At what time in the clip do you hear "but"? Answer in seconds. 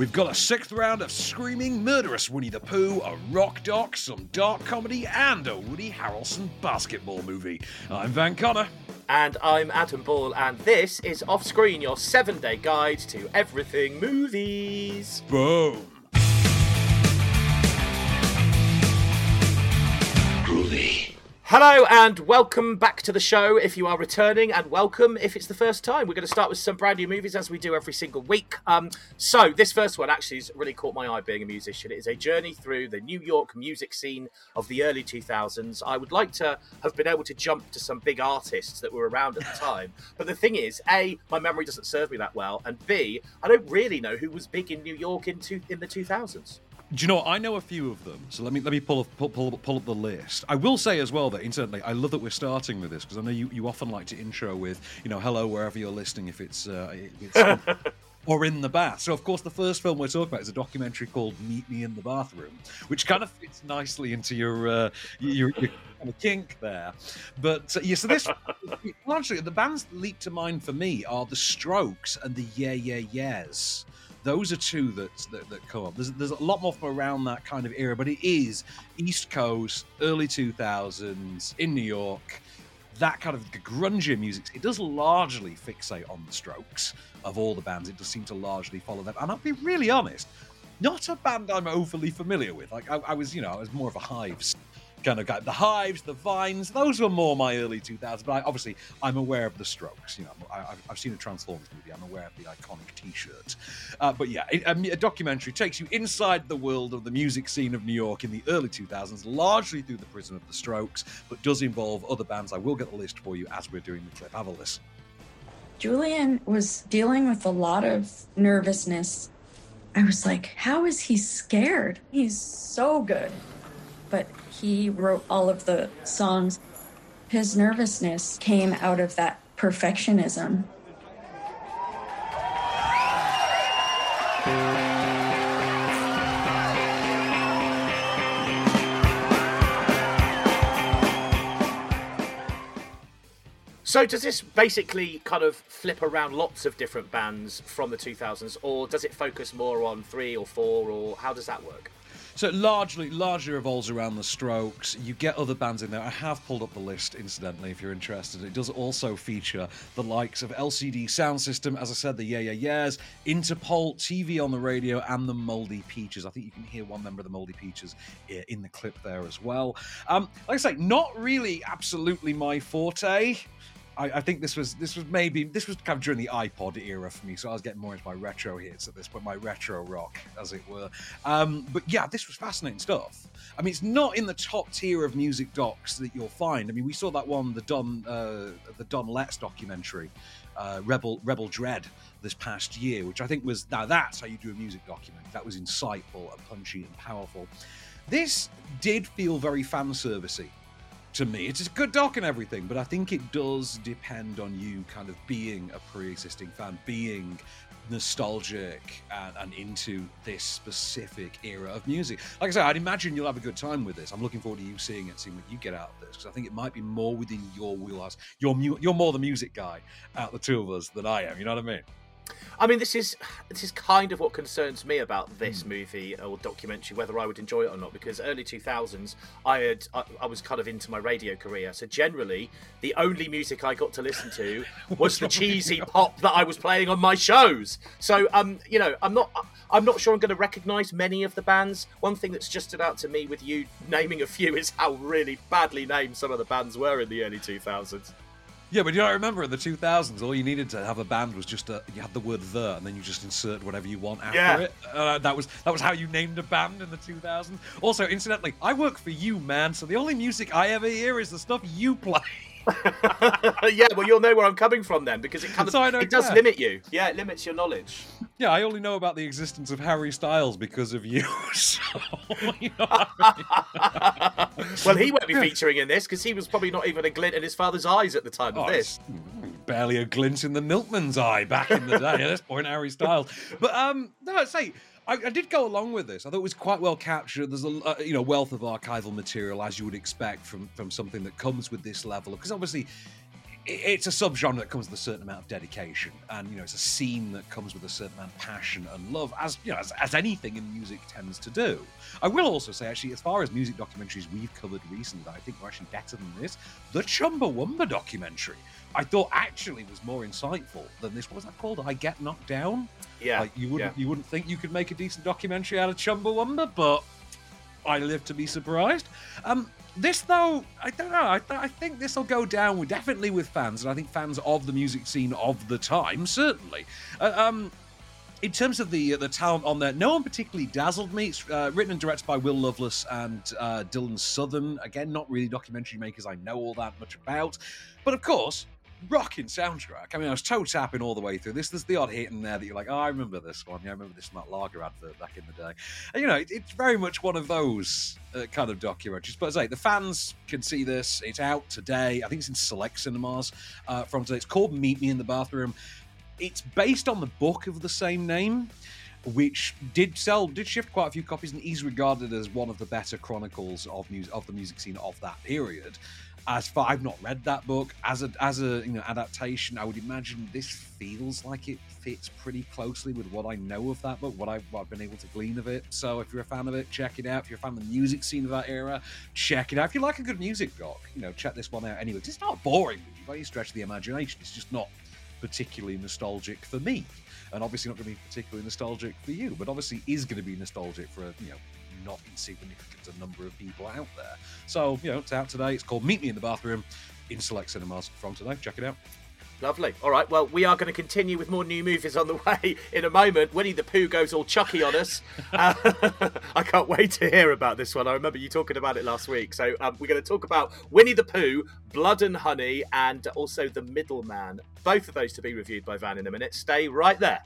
40.16-40.28, 67.40-67.76, 77.96-78.08, 98.24-98.32, 104.12-104.28, 111.28-111.40, 124.10-124.28, 181.72-181.82, 202.66-202.76, 248.84-248.94, 283.58-283.74, 316.74-317.04, 338.04-338.14, 349.38-349.46, 389.58-389.68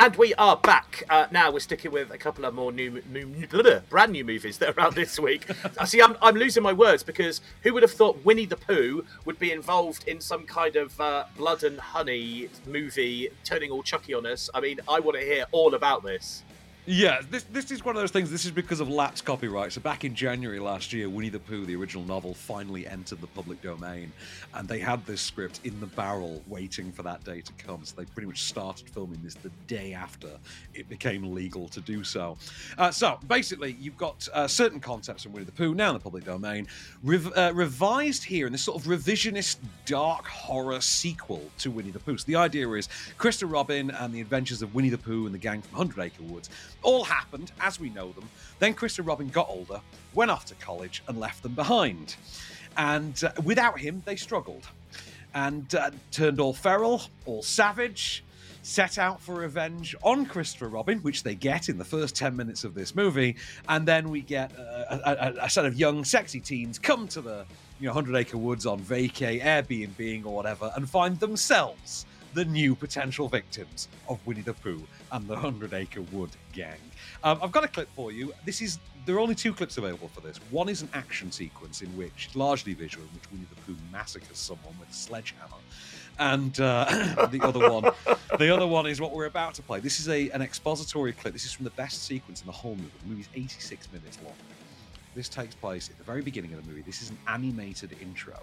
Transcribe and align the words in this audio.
And 0.00 0.14
we 0.14 0.32
are 0.34 0.56
back. 0.56 1.02
Uh, 1.10 1.26
now 1.32 1.50
we're 1.50 1.58
sticking 1.58 1.90
with 1.90 2.12
a 2.12 2.18
couple 2.18 2.44
of 2.44 2.54
more 2.54 2.70
new, 2.70 3.02
new 3.10 3.26
blah, 3.48 3.80
brand 3.90 4.12
new 4.12 4.24
movies 4.24 4.58
that 4.58 4.78
are 4.78 4.80
out 4.80 4.94
this 4.94 5.18
week. 5.18 5.44
I 5.76 5.84
see. 5.86 6.00
I'm, 6.00 6.16
I'm 6.22 6.36
losing 6.36 6.62
my 6.62 6.72
words 6.72 7.02
because 7.02 7.40
who 7.64 7.74
would 7.74 7.82
have 7.82 7.90
thought 7.90 8.24
Winnie 8.24 8.46
the 8.46 8.56
Pooh 8.56 9.04
would 9.24 9.40
be 9.40 9.50
involved 9.50 10.06
in 10.06 10.20
some 10.20 10.44
kind 10.44 10.76
of 10.76 11.00
uh, 11.00 11.24
blood 11.36 11.64
and 11.64 11.80
honey 11.80 12.48
movie, 12.64 13.28
turning 13.42 13.72
all 13.72 13.82
Chucky 13.82 14.14
on 14.14 14.24
us? 14.24 14.48
I 14.54 14.60
mean, 14.60 14.78
I 14.88 15.00
want 15.00 15.18
to 15.18 15.24
hear 15.24 15.46
all 15.50 15.74
about 15.74 16.04
this. 16.04 16.44
Yeah, 16.90 17.20
this 17.30 17.42
this 17.52 17.70
is 17.70 17.84
one 17.84 17.96
of 17.96 18.00
those 18.00 18.12
things. 18.12 18.30
This 18.30 18.46
is 18.46 18.50
because 18.50 18.80
of 18.80 18.88
lapsed 18.88 19.26
copyright. 19.26 19.74
So 19.74 19.80
back 19.82 20.04
in 20.04 20.14
January 20.14 20.58
last 20.58 20.90
year, 20.90 21.10
Winnie 21.10 21.28
the 21.28 21.38
Pooh, 21.38 21.66
the 21.66 21.76
original 21.76 22.02
novel, 22.02 22.32
finally 22.32 22.86
entered 22.86 23.20
the 23.20 23.26
public 23.26 23.60
domain, 23.60 24.10
and 24.54 24.66
they 24.66 24.78
had 24.78 25.04
this 25.04 25.20
script 25.20 25.60
in 25.64 25.78
the 25.80 25.86
barrel, 25.86 26.42
waiting 26.46 26.90
for 26.90 27.02
that 27.02 27.22
day 27.24 27.42
to 27.42 27.52
come. 27.58 27.84
So 27.84 27.94
they 27.94 28.06
pretty 28.06 28.26
much 28.26 28.44
started 28.44 28.88
filming 28.88 29.20
this 29.22 29.34
the 29.34 29.50
day 29.66 29.92
after 29.92 30.30
it 30.72 30.88
became 30.88 31.34
legal 31.34 31.68
to 31.68 31.82
do 31.82 32.02
so. 32.04 32.38
Uh, 32.78 32.90
so 32.90 33.18
basically, 33.28 33.76
you've 33.78 33.98
got 33.98 34.26
uh, 34.32 34.48
certain 34.48 34.80
concepts 34.80 35.24
from 35.24 35.34
Winnie 35.34 35.44
the 35.44 35.52
Pooh 35.52 35.74
now 35.74 35.88
in 35.88 35.94
the 35.94 36.00
public 36.00 36.24
domain, 36.24 36.66
rev- 37.02 37.36
uh, 37.36 37.52
revised 37.54 38.24
here 38.24 38.46
in 38.46 38.52
this 38.52 38.62
sort 38.62 38.80
of 38.80 38.88
revisionist 38.88 39.58
dark 39.84 40.24
horror 40.26 40.80
sequel 40.80 41.42
to 41.58 41.70
Winnie 41.70 41.90
the 41.90 41.98
Pooh. 41.98 42.16
So 42.16 42.24
the 42.26 42.36
idea 42.36 42.66
is 42.70 42.88
Christopher 43.18 43.52
Robin 43.52 43.90
and 43.90 44.14
the 44.14 44.22
adventures 44.22 44.62
of 44.62 44.74
Winnie 44.74 44.88
the 44.88 44.96
Pooh 44.96 45.26
and 45.26 45.34
the 45.34 45.38
gang 45.38 45.60
from 45.60 45.76
Hundred 45.76 46.00
Acre 46.00 46.22
Woods 46.22 46.48
all 46.82 47.04
happened 47.04 47.52
as 47.60 47.80
we 47.80 47.90
know 47.90 48.12
them. 48.12 48.28
Then 48.58 48.74
Chris 48.74 48.98
and 48.98 49.06
Robin 49.06 49.28
got 49.28 49.48
older, 49.48 49.80
went 50.14 50.30
off 50.30 50.44
to 50.46 50.54
college, 50.56 51.02
and 51.08 51.18
left 51.18 51.42
them 51.42 51.54
behind. 51.54 52.16
And 52.76 53.22
uh, 53.24 53.32
without 53.44 53.78
him, 53.78 54.02
they 54.04 54.16
struggled 54.16 54.68
and 55.34 55.74
uh, 55.74 55.90
turned 56.10 56.40
all 56.40 56.54
feral, 56.54 57.02
all 57.26 57.42
savage, 57.42 58.24
set 58.62 58.98
out 58.98 59.20
for 59.20 59.34
revenge 59.34 59.94
on 60.02 60.26
Christopher 60.26 60.68
Robin, 60.68 60.98
which 60.98 61.22
they 61.22 61.34
get 61.34 61.68
in 61.68 61.78
the 61.78 61.84
first 61.84 62.14
10 62.16 62.36
minutes 62.36 62.64
of 62.64 62.74
this 62.74 62.94
movie. 62.94 63.36
And 63.68 63.86
then 63.86 64.10
we 64.10 64.20
get 64.20 64.52
uh, 64.58 64.98
a, 65.04 65.10
a, 65.10 65.44
a, 65.44 65.50
set 65.50 65.64
of 65.64 65.78
young, 65.78 66.04
sexy 66.04 66.40
teens 66.40 66.78
come 66.78 67.08
to 67.08 67.20
the 67.20 67.44
you 67.80 67.86
know, 67.86 67.94
100 67.94 68.18
Acre 68.18 68.38
Woods 68.38 68.66
on 68.66 68.80
vacay, 68.80 69.42
Airbnb, 69.42 70.24
or 70.24 70.34
whatever, 70.34 70.72
and 70.76 70.88
find 70.88 71.18
themselves 71.20 72.06
the 72.34 72.44
new 72.44 72.74
potential 72.74 73.28
victims 73.28 73.88
of 74.08 74.24
Winnie 74.26 74.42
the 74.42 74.54
Pooh 74.54 74.82
and 75.12 75.26
the 75.26 75.36
Hundred 75.36 75.72
Acre 75.74 76.02
Wood 76.02 76.30
Gang. 76.52 76.78
Um, 77.22 77.38
I've 77.42 77.52
got 77.52 77.64
a 77.64 77.68
clip 77.68 77.88
for 77.94 78.12
you. 78.12 78.32
This 78.44 78.60
is 78.60 78.78
there 79.06 79.16
are 79.16 79.20
only 79.20 79.34
two 79.34 79.54
clips 79.54 79.78
available 79.78 80.08
for 80.08 80.20
this. 80.20 80.36
One 80.50 80.68
is 80.68 80.82
an 80.82 80.90
action 80.92 81.32
sequence 81.32 81.80
in 81.80 81.88
which, 81.96 82.28
largely 82.34 82.74
visual, 82.74 83.06
in 83.06 83.14
which 83.14 83.30
Winnie 83.32 83.46
the 83.48 83.60
Pooh 83.62 83.78
massacres 83.90 84.36
someone 84.36 84.74
with 84.78 84.90
a 84.90 84.92
sledgehammer, 84.92 85.56
and 86.18 86.60
uh, 86.60 87.26
the 87.30 87.40
other 87.42 87.70
one, 87.70 87.90
the 88.38 88.54
other 88.54 88.66
one 88.66 88.86
is 88.86 89.00
what 89.00 89.12
we're 89.12 89.26
about 89.26 89.54
to 89.54 89.62
play. 89.62 89.80
This 89.80 90.00
is 90.00 90.08
a 90.08 90.30
an 90.30 90.42
expository 90.42 91.12
clip. 91.12 91.32
This 91.32 91.44
is 91.44 91.52
from 91.52 91.64
the 91.64 91.70
best 91.70 92.04
sequence 92.04 92.40
in 92.40 92.46
the 92.46 92.52
whole 92.52 92.74
movie. 92.74 92.90
The 93.02 93.08
movie's 93.08 93.28
86 93.34 93.90
minutes 93.92 94.18
long. 94.24 94.34
This 95.14 95.28
takes 95.28 95.54
place 95.54 95.88
at 95.88 95.98
the 95.98 96.04
very 96.04 96.22
beginning 96.22 96.52
of 96.52 96.62
the 96.62 96.68
movie. 96.68 96.82
This 96.82 97.02
is 97.02 97.10
an 97.10 97.18
animated 97.26 97.96
intro 98.00 98.38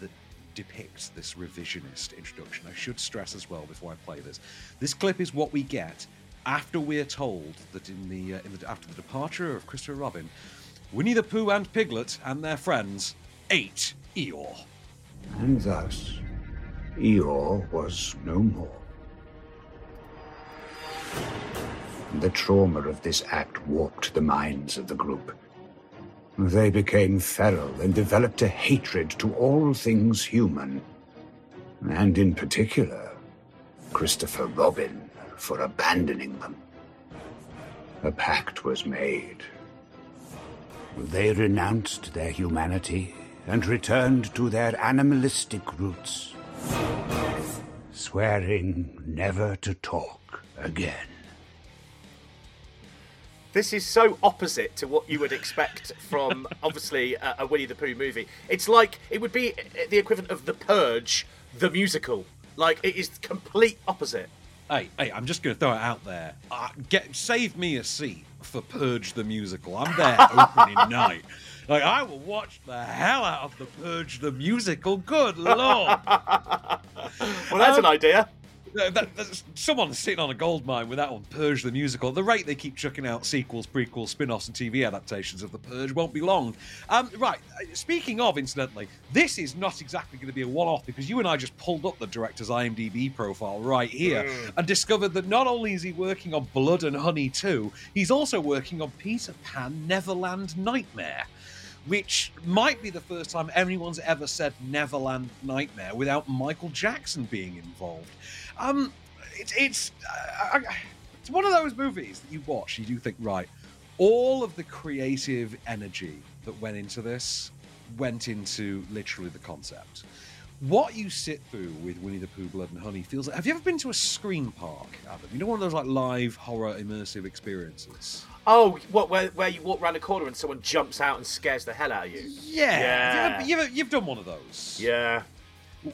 that 0.00 0.10
depicts 0.58 1.10
this 1.10 1.34
revisionist 1.34 2.18
introduction. 2.18 2.66
I 2.68 2.74
should 2.74 2.98
stress 2.98 3.36
as 3.36 3.48
well 3.48 3.64
before 3.68 3.92
I 3.92 3.94
play 4.04 4.18
this. 4.18 4.40
This 4.80 4.92
clip 4.92 5.20
is 5.20 5.32
what 5.32 5.52
we 5.52 5.62
get 5.62 6.04
after 6.46 6.80
we're 6.80 7.04
told 7.04 7.54
that 7.70 7.88
in 7.88 8.08
the, 8.08 8.34
uh, 8.34 8.40
in 8.44 8.58
the 8.58 8.68
after 8.68 8.88
the 8.88 8.94
departure 8.94 9.54
of 9.54 9.68
Christopher 9.68 9.94
Robin, 9.94 10.28
Winnie 10.92 11.14
the 11.14 11.22
Pooh 11.22 11.50
and 11.50 11.72
Piglet 11.72 12.18
and 12.24 12.42
their 12.42 12.56
friends 12.56 13.14
ate 13.50 13.94
Eeyore. 14.16 14.64
And 15.38 15.60
thus, 15.60 16.14
Eeyore 16.96 17.70
was 17.70 18.16
no 18.24 18.40
more. 18.40 18.80
The 22.18 22.30
trauma 22.30 22.80
of 22.80 23.00
this 23.02 23.22
act 23.30 23.64
warped 23.68 24.12
the 24.12 24.22
minds 24.22 24.76
of 24.76 24.88
the 24.88 24.96
group. 24.96 25.36
They 26.38 26.70
became 26.70 27.18
feral 27.18 27.80
and 27.80 27.92
developed 27.92 28.42
a 28.42 28.48
hatred 28.48 29.10
to 29.18 29.34
all 29.34 29.74
things 29.74 30.24
human. 30.24 30.80
And 31.90 32.16
in 32.16 32.36
particular, 32.36 33.10
Christopher 33.92 34.46
Robin 34.46 35.10
for 35.36 35.60
abandoning 35.60 36.38
them. 36.38 36.54
A 38.04 38.12
pact 38.12 38.64
was 38.64 38.86
made. 38.86 39.42
They 40.96 41.32
renounced 41.32 42.14
their 42.14 42.30
humanity 42.30 43.14
and 43.48 43.66
returned 43.66 44.32
to 44.36 44.48
their 44.48 44.80
animalistic 44.80 45.78
roots, 45.80 46.34
swearing 47.92 49.02
never 49.04 49.56
to 49.56 49.74
talk 49.74 50.44
again. 50.56 51.17
This 53.52 53.72
is 53.72 53.84
so 53.86 54.18
opposite 54.22 54.76
to 54.76 54.86
what 54.86 55.08
you 55.08 55.18
would 55.20 55.32
expect 55.32 55.92
from, 56.08 56.46
obviously, 56.62 57.14
a, 57.14 57.36
a, 57.40 57.46
Winnie 57.46 57.66
the 57.66 57.74
Pooh 57.74 57.94
movie. 57.94 58.28
It's 58.48 58.68
like 58.68 58.98
it 59.10 59.20
would 59.20 59.32
be 59.32 59.54
the 59.90 59.96
equivalent 59.98 60.30
of 60.30 60.44
The 60.44 60.54
Purge, 60.54 61.26
the 61.58 61.70
musical. 61.70 62.26
Like 62.56 62.78
it 62.82 62.96
is 62.96 63.10
complete 63.22 63.78
opposite. 63.88 64.28
Hey, 64.70 64.90
hey, 64.98 65.10
I'm 65.10 65.24
just 65.24 65.42
going 65.42 65.56
to 65.56 65.60
throw 65.60 65.72
it 65.72 65.78
out 65.78 66.04
there. 66.04 66.34
Uh, 66.50 66.68
get 66.90 67.16
save 67.16 67.56
me 67.56 67.76
a 67.76 67.84
seat 67.84 68.26
for 68.42 68.60
Purge 68.60 69.14
the 69.14 69.24
musical. 69.24 69.76
I'm 69.76 69.96
there 69.96 70.18
opening 70.38 70.90
night. 70.90 71.22
Like 71.68 71.82
I 71.82 72.02
will 72.02 72.18
watch 72.18 72.60
the 72.66 72.82
hell 72.84 73.24
out 73.24 73.42
of 73.44 73.56
the 73.58 73.64
Purge 73.82 74.20
the 74.20 74.30
musical. 74.32 74.98
Good 74.98 75.38
lord! 75.38 75.98
well, 76.06 76.80
that's 77.52 77.78
Um, 77.78 77.84
an 77.84 77.86
idea. 77.86 78.28
Uh, 78.80 78.90
that, 78.90 79.08
that's, 79.16 79.44
someone's 79.54 79.98
sitting 79.98 80.18
on 80.18 80.30
a 80.30 80.34
gold 80.34 80.66
mine 80.66 80.88
with 80.88 80.96
that 80.98 81.12
one, 81.12 81.22
Purge 81.30 81.62
the 81.62 81.72
musical. 81.72 82.10
The 82.12 82.22
rate 82.22 82.46
they 82.46 82.54
keep 82.54 82.76
chucking 82.76 83.06
out 83.06 83.24
sequels, 83.24 83.66
prequels, 83.66 84.08
spin-offs, 84.08 84.48
and 84.48 84.56
TV 84.56 84.86
adaptations 84.86 85.42
of 85.42 85.52
the 85.52 85.58
Purge 85.58 85.92
won't 85.92 86.12
be 86.12 86.20
long. 86.20 86.56
Um, 86.88 87.10
right. 87.18 87.38
uh, 87.60 87.64
Speaking 87.74 88.20
of, 88.20 88.38
incidentally, 88.38 88.88
this 89.12 89.38
is 89.38 89.54
not 89.56 89.80
exactly 89.80 90.18
going 90.18 90.28
to 90.28 90.34
be 90.34 90.42
a 90.42 90.48
one-off 90.48 90.84
because 90.86 91.08
you 91.08 91.18
and 91.18 91.28
I 91.28 91.36
just 91.36 91.56
pulled 91.56 91.86
up 91.86 91.98
the 91.98 92.06
director's 92.06 92.48
IMDb 92.50 93.14
profile 93.14 93.60
right 93.60 93.90
here 93.90 94.24
Mm. 94.24 94.52
and 94.56 94.66
discovered 94.66 95.08
that 95.14 95.28
not 95.28 95.46
only 95.46 95.72
is 95.74 95.82
he 95.82 95.92
working 95.92 96.34
on 96.34 96.48
Blood 96.54 96.82
and 96.84 96.96
Honey 96.96 97.28
2, 97.28 97.72
he's 97.94 98.10
also 98.10 98.40
working 98.40 98.82
on 98.82 98.90
Peter 98.98 99.32
Pan 99.44 99.86
Neverland 99.86 100.56
Nightmare. 100.58 101.24
Which 101.86 102.32
might 102.44 102.82
be 102.82 102.90
the 102.90 103.00
first 103.00 103.30
time 103.30 103.50
anyone's 103.54 103.98
ever 104.00 104.26
said 104.26 104.52
Neverland 104.60 105.30
Nightmare 105.42 105.94
without 105.94 106.28
Michael 106.28 106.68
Jackson 106.68 107.24
being 107.24 107.56
involved. 107.56 108.10
Um, 108.58 108.92
it's 109.36 109.52
it's 109.56 109.92
uh, 110.52 110.60
it's 111.20 111.30
one 111.30 111.44
of 111.44 111.52
those 111.52 111.76
movies 111.76 112.20
that 112.20 112.32
you 112.32 112.42
watch, 112.46 112.78
you 112.78 112.84
do 112.84 112.98
think, 112.98 113.16
right, 113.20 113.48
all 113.98 114.42
of 114.42 114.54
the 114.56 114.64
creative 114.64 115.56
energy 115.66 116.18
that 116.44 116.58
went 116.60 116.76
into 116.76 117.02
this 117.02 117.50
went 117.96 118.28
into 118.28 118.84
literally 118.90 119.30
the 119.30 119.38
concept. 119.38 120.04
What 120.60 120.96
you 120.96 121.08
sit 121.08 121.40
through 121.50 121.72
with 121.84 121.98
Winnie 121.98 122.18
the 122.18 122.26
Pooh, 122.26 122.46
Blood 122.46 122.70
and 122.72 122.80
Honey 122.80 123.02
feels 123.02 123.28
like. 123.28 123.36
Have 123.36 123.46
you 123.46 123.52
ever 123.52 123.62
been 123.62 123.78
to 123.78 123.90
a 123.90 123.94
screen 123.94 124.50
park, 124.50 124.88
Adam? 125.06 125.28
You 125.32 125.38
know 125.38 125.46
one 125.46 125.54
of 125.54 125.60
those 125.60 125.72
like 125.72 125.86
live 125.86 126.34
horror 126.34 126.74
immersive 126.74 127.24
experiences. 127.24 128.24
Oh, 128.44 128.78
what? 128.90 129.08
Where, 129.08 129.28
where 129.28 129.48
you 129.48 129.62
walk 129.62 129.80
around 129.80 129.94
a 129.94 130.00
corner 130.00 130.26
and 130.26 130.34
someone 130.34 130.60
jumps 130.60 131.00
out 131.00 131.16
and 131.16 131.24
scares 131.26 131.64
the 131.64 131.72
hell 131.72 131.92
out 131.92 132.06
of 132.06 132.12
you? 132.12 132.22
Yeah, 132.42 132.80
Yeah. 132.80 133.40
You've, 133.44 133.48
you've, 133.60 133.76
you've 133.76 133.90
done 133.90 134.06
one 134.06 134.18
of 134.18 134.24
those. 134.24 134.78
Yeah. 134.82 135.22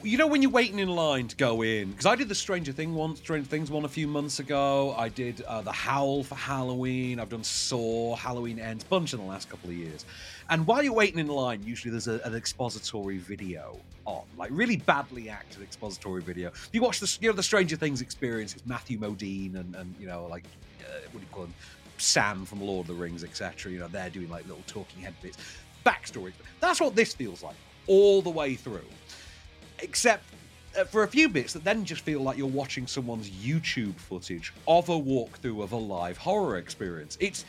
You 0.01 0.17
know 0.17 0.25
when 0.25 0.41
you're 0.41 0.49
waiting 0.49 0.79
in 0.79 0.89
line 0.89 1.27
to 1.27 1.35
go 1.35 1.61
in, 1.61 1.91
because 1.91 2.07
I 2.07 2.15
did 2.15 2.27
the 2.27 2.33
Stranger 2.33 2.71
Thing 2.71 2.95
one, 2.95 3.15
Stranger 3.15 3.47
Things 3.47 3.69
one 3.69 3.85
a 3.85 3.87
few 3.87 4.07
months 4.07 4.39
ago. 4.39 4.95
I 4.97 5.09
did 5.09 5.41
uh, 5.41 5.61
the 5.61 5.71
Howl 5.71 6.23
for 6.23 6.33
Halloween. 6.33 7.19
I've 7.19 7.29
done 7.29 7.43
Saw, 7.43 8.15
Halloween 8.15 8.57
Ends, 8.57 8.83
bunch 8.83 9.13
in 9.13 9.19
the 9.19 9.25
last 9.25 9.47
couple 9.47 9.69
of 9.69 9.75
years. 9.75 10.03
And 10.49 10.65
while 10.65 10.81
you're 10.81 10.91
waiting 10.91 11.19
in 11.19 11.27
line, 11.27 11.61
usually 11.63 11.91
there's 11.91 12.07
a, 12.07 12.19
an 12.23 12.33
expository 12.33 13.19
video 13.19 13.77
on, 14.05 14.23
like 14.39 14.49
really 14.51 14.77
badly 14.77 15.29
acted 15.29 15.61
expository 15.61 16.23
video. 16.23 16.47
If 16.47 16.69
you 16.71 16.81
watch 16.81 16.99
the 16.99 17.17
you 17.21 17.29
know 17.29 17.35
the 17.35 17.43
Stranger 17.43 17.75
Things 17.75 18.01
experience, 18.01 18.55
it's 18.55 18.65
Matthew 18.65 18.97
Modine 18.97 19.55
and 19.55 19.75
and 19.75 19.93
you 19.99 20.07
know 20.07 20.25
like 20.25 20.45
uh, 20.81 20.93
what 21.11 21.19
do 21.19 21.19
you 21.19 21.31
call 21.31 21.43
him, 21.43 21.53
Sam 21.99 22.43
from 22.45 22.59
Lord 22.59 22.89
of 22.89 22.95
the 22.95 22.99
Rings, 22.99 23.23
etc. 23.23 23.71
You 23.71 23.79
know 23.79 23.87
they're 23.87 24.09
doing 24.09 24.31
like 24.31 24.47
little 24.47 24.63
talking 24.65 25.03
head 25.03 25.13
bits, 25.21 25.37
backstories. 25.85 26.33
That's 26.59 26.81
what 26.81 26.95
this 26.95 27.13
feels 27.13 27.43
like 27.43 27.55
all 27.87 28.21
the 28.21 28.31
way 28.31 28.55
through 28.55 28.81
except 29.79 30.23
uh, 30.77 30.83
for 30.83 31.03
a 31.03 31.07
few 31.07 31.29
bits 31.29 31.53
that 31.53 31.63
then 31.63 31.85
just 31.85 32.01
feel 32.01 32.21
like 32.21 32.37
you're 32.37 32.47
watching 32.47 32.87
someone's 32.87 33.29
YouTube 33.29 33.95
footage 33.95 34.53
of 34.67 34.89
a 34.89 34.99
walkthrough 34.99 35.63
of 35.63 35.71
a 35.71 35.77
live 35.77 36.17
horror 36.17 36.57
experience. 36.57 37.17
It's 37.19 37.45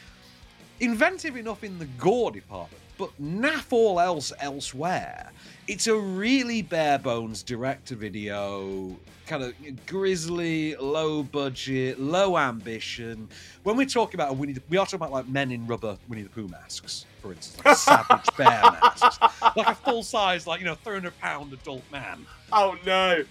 inventive 0.80 1.37
enough 1.37 1.64
in 1.64 1.78
the 1.78 1.87
gore 1.99 2.30
department, 2.30 2.83
but 2.99 3.11
naff 3.21 3.73
all 3.73 4.00
else 4.00 4.33
elsewhere. 4.41 5.31
It's 5.69 5.87
a 5.87 5.97
really 5.97 6.62
bare 6.62 6.99
bones 6.99 7.43
direct 7.43 7.88
to 7.88 7.97
video, 7.97 8.97
kind 9.26 9.43
of 9.43 9.55
grisly, 9.87 10.76
low 10.76 11.23
budget, 11.23 11.99
low 11.99 12.38
ambition. 12.38 13.29
When 13.65 13.76
we're 13.76 13.87
talking 13.87 14.15
about 14.15 14.37
Winnie 14.37 14.53
the, 14.53 14.62
we 14.69 14.76
are 14.76 14.87
talking 14.87 15.00
about 15.00 15.12
like 15.12 15.29
men 15.29 15.50
in 15.50 15.67
rubber 15.67 15.99
Winnie 16.09 16.23
the 16.23 16.29
Pooh 16.29 16.49
masks, 16.49 17.05
for 17.21 17.33
instance, 17.33 17.65
like 17.65 17.76
savage 17.76 18.29
bear 18.37 18.47
masks, 18.47 19.19
like 19.57 19.67
a 19.67 19.75
full 19.75 20.03
size, 20.03 20.47
like 20.47 20.61
you 20.61 20.67
know, 20.67 20.76
300 20.76 21.19
pound 21.21 21.53
adult 21.53 21.83
man. 21.91 22.25
Oh 22.53 22.76
no. 22.87 23.25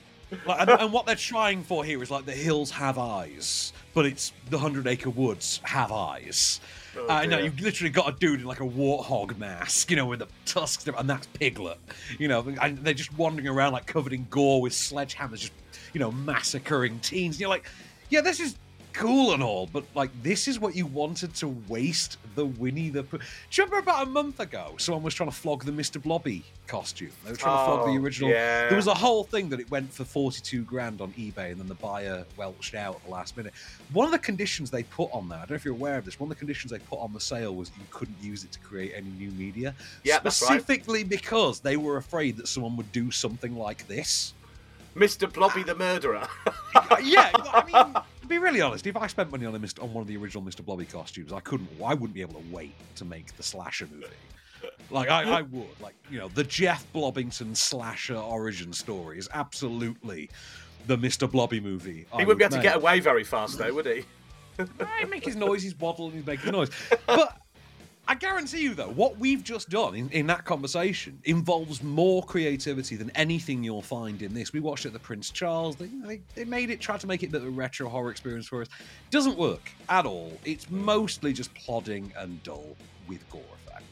Like, 0.46 0.62
and, 0.62 0.70
and 0.72 0.92
what 0.92 1.06
they're 1.06 1.16
trying 1.16 1.64
for 1.64 1.86
here 1.86 2.02
is 2.02 2.10
like 2.10 2.26
the 2.26 2.34
hills 2.34 2.72
have 2.72 2.98
eyes, 2.98 3.72
but 3.94 4.06
it's 4.06 4.34
the 4.50 4.58
Hundred 4.58 4.88
Acre 4.88 5.12
Woods 5.12 5.62
have 5.64 5.92
eyes. 5.92 6.60
Oh, 6.98 7.08
uh, 7.10 7.26
no, 7.26 7.40
you've 7.40 7.60
literally 7.60 7.90
got 7.90 8.14
a 8.14 8.18
dude 8.18 8.42
in 8.42 8.46
like 8.46 8.62
a 8.62 8.68
warthog 8.68 9.38
mask, 9.38 9.90
you 9.90 9.98
know, 9.98 10.06
with 10.06 10.20
the 10.20 10.28
tusks, 10.46 10.88
and 10.88 11.10
that's 11.10 11.28
Piglet. 11.28 11.78
You 12.18 12.28
know, 12.28 12.46
and 12.62 12.78
they're 12.80 12.94
just 12.94 13.16
wandering 13.18 13.48
around 13.48 13.74
like 13.74 13.86
covered 13.86 14.14
in 14.14 14.28
gore 14.30 14.62
with 14.62 14.74
sledgehammers, 14.74 15.40
just 15.40 15.54
you 15.94 16.00
know, 16.00 16.12
massacring 16.12 17.00
teens. 17.00 17.36
And 17.36 17.42
you're 17.42 17.50
like, 17.50 17.70
yeah, 18.10 18.22
this 18.22 18.40
is 18.40 18.56
cool 18.96 19.34
and 19.34 19.44
all, 19.44 19.68
but 19.72 19.84
like, 19.94 20.10
this 20.24 20.48
is 20.48 20.60
what 20.60 20.76
you 20.76 20.86
wanted 20.86 21.34
to 21.36 21.48
waste 21.68 22.18
the 22.36 22.46
Winnie 22.46 22.90
the 22.90 23.04
Pooh. 23.04 23.18
Do 23.18 23.24
you 23.52 23.66
remember 23.66 23.84
about 23.90 24.08
a 24.08 24.10
month 24.10 24.40
ago, 24.40 24.76
someone 24.78 25.04
was 25.04 25.14
trying 25.14 25.30
to 25.30 25.36
flog 25.36 25.64
the 25.66 25.72
Mr. 25.72 26.02
Blobby 26.02 26.44
costume? 26.68 27.12
They 27.24 27.32
were 27.32 27.38
trying 27.38 27.58
to 27.58 27.66
flog 27.66 27.86
the 27.88 27.92
Oh, 27.92 28.04
original. 28.04 28.30
yeah. 28.30 28.68
There 28.68 28.76
was 28.78 28.88
a 28.88 28.94
whole 28.94 29.24
thing 29.24 29.50
that 29.50 29.60
it 29.60 29.70
went 29.70 29.94
for 29.94 30.04
42 30.06 30.64
grand 30.64 31.02
on 31.02 31.12
eBay 31.14 31.52
and 31.52 31.60
then 31.60 31.68
the 31.68 31.76
buyer 31.76 32.26
welched 32.38 32.74
out 32.76 32.96
at 32.96 33.04
the 33.06 33.12
last 33.12 33.36
minute. 33.38 33.54
One 33.94 34.06
of 34.06 34.12
the 34.12 34.20
conditions 34.20 34.72
they 34.72 34.84
put 34.84 35.10
on 35.12 35.30
that, 35.30 35.36
I 35.36 35.40
don't 35.40 35.50
know 35.52 35.56
if 35.58 35.66
you're 35.66 35.74
aware 35.74 35.98
of 35.98 36.06
this, 36.06 36.20
one 36.20 36.28
of 36.32 36.36
the 36.36 36.40
conditions 36.40 36.72
they 36.72 36.80
put 36.80 37.00
on 37.00 37.14
the 37.14 37.20
sale 37.20 37.54
was 37.56 37.72
you 37.78 37.86
couldn't 37.92 38.18
use 38.22 38.44
it 38.44 38.52
to 38.54 38.60
create 38.60 38.94
any 38.96 39.10
new 39.12 39.32
media. 39.32 39.76
Yeah, 40.04 40.20
that's 40.20 40.42
right. 40.42 40.60
Specifically 40.62 41.04
because 41.04 41.60
they 41.60 41.78
were 41.78 41.98
afraid 41.98 42.38
that 42.38 42.48
someone 42.48 42.76
would 42.78 42.92
do 42.92 43.12
something 43.12 43.56
like 43.58 43.88
this. 43.88 44.34
Mr. 44.96 45.32
Blobby 45.32 45.64
the 45.64 45.76
murderer. 45.76 46.28
Yeah, 47.02 47.32
I 47.36 47.64
mean, 47.66 47.94
to 48.22 48.28
be 48.28 48.38
really 48.38 48.62
honest, 48.62 48.86
if 48.86 48.98
I 48.98 49.08
spent 49.08 49.32
money 49.32 49.46
on 49.46 49.56
a 49.56 49.60
Mr. 49.60 49.82
on 49.82 49.94
one 49.94 50.02
of 50.02 50.08
the 50.08 50.18
original 50.18 50.44
Mr. 50.44 50.64
Blobby 50.64 50.86
costumes, 50.86 51.32
I 51.32 51.40
couldn't. 51.40 51.70
I 51.84 51.94
wouldn't 51.94 52.14
be 52.14 52.22
able 52.22 52.34
to 52.34 52.46
wait 52.52 52.74
to 52.96 53.06
make 53.06 53.36
the 53.38 53.44
slasher 53.44 53.88
movie. 53.92 54.08
Like 54.90 55.10
I, 55.10 55.24
I 55.24 55.42
would, 55.44 55.68
like 55.82 55.96
you 56.10 56.20
know, 56.20 56.28
the 56.28 56.44
Jeff 56.44 56.86
Blobbington 56.94 57.56
slasher 57.56 58.18
origin 58.18 58.74
story 58.74 59.20
is 59.20 59.30
absolutely 59.34 60.30
the 60.88 60.98
Mr. 60.98 61.32
Blobby 61.32 61.60
movie. 61.60 62.06
I 62.12 62.18
he 62.20 62.26
wouldn't 62.26 62.40
be 62.40 62.46
able 62.46 62.58
to 62.58 62.62
get 62.64 62.76
away 62.76 63.00
very 63.00 63.24
fast, 63.24 63.58
though, 63.58 63.74
would 63.74 63.86
he? 63.86 64.06
He'd 65.00 65.10
make 65.10 65.26
his 65.26 65.36
noise, 65.36 65.64
he's 65.64 65.78
waddling, 65.78 66.14
he's 66.14 66.26
making 66.26 66.52
noise. 66.52 66.70
But 67.08 67.38
I 68.08 68.14
guarantee 68.14 68.62
you, 68.62 68.76
though, 68.76 68.90
what 68.90 69.18
we've 69.18 69.44
just 69.44 69.70
done 69.70 69.96
in, 69.96 70.10
in 70.10 70.28
that 70.28 70.46
conversation 70.46 71.20
involves 71.24 71.82
more 71.82 72.22
creativity 72.24 72.96
than 72.96 73.10
anything 73.12 73.64
you'll 73.64 73.82
find 73.82 74.22
in 74.22 74.34
this. 74.34 74.54
We 74.54 74.60
watched 74.60 74.86
it 74.86 74.90
at 74.90 74.94
the 74.94 75.00
Prince 75.00 75.32
Charles. 75.32 75.76
They, 75.76 75.88
they, 75.88 76.22
they 76.36 76.46
made 76.46 76.70
it, 76.70 76.80
tried 76.80 77.00
to 77.00 77.08
make 77.08 77.24
it 77.24 77.28
a 77.28 77.32
bit 77.32 77.42
of 77.42 77.48
a 77.48 77.52
retro 77.52 77.90
horror 77.90 78.12
experience 78.12 78.48
for 78.48 78.62
us. 78.62 78.68
Doesn't 79.10 79.38
work 79.38 79.72
at 79.90 80.06
all. 80.06 80.38
It's 80.46 80.70
mostly 80.70 81.34
just 81.34 81.54
plodding 81.56 82.14
and 82.16 82.42
dull 82.44 82.76
with 83.08 83.28
gore 83.32 83.42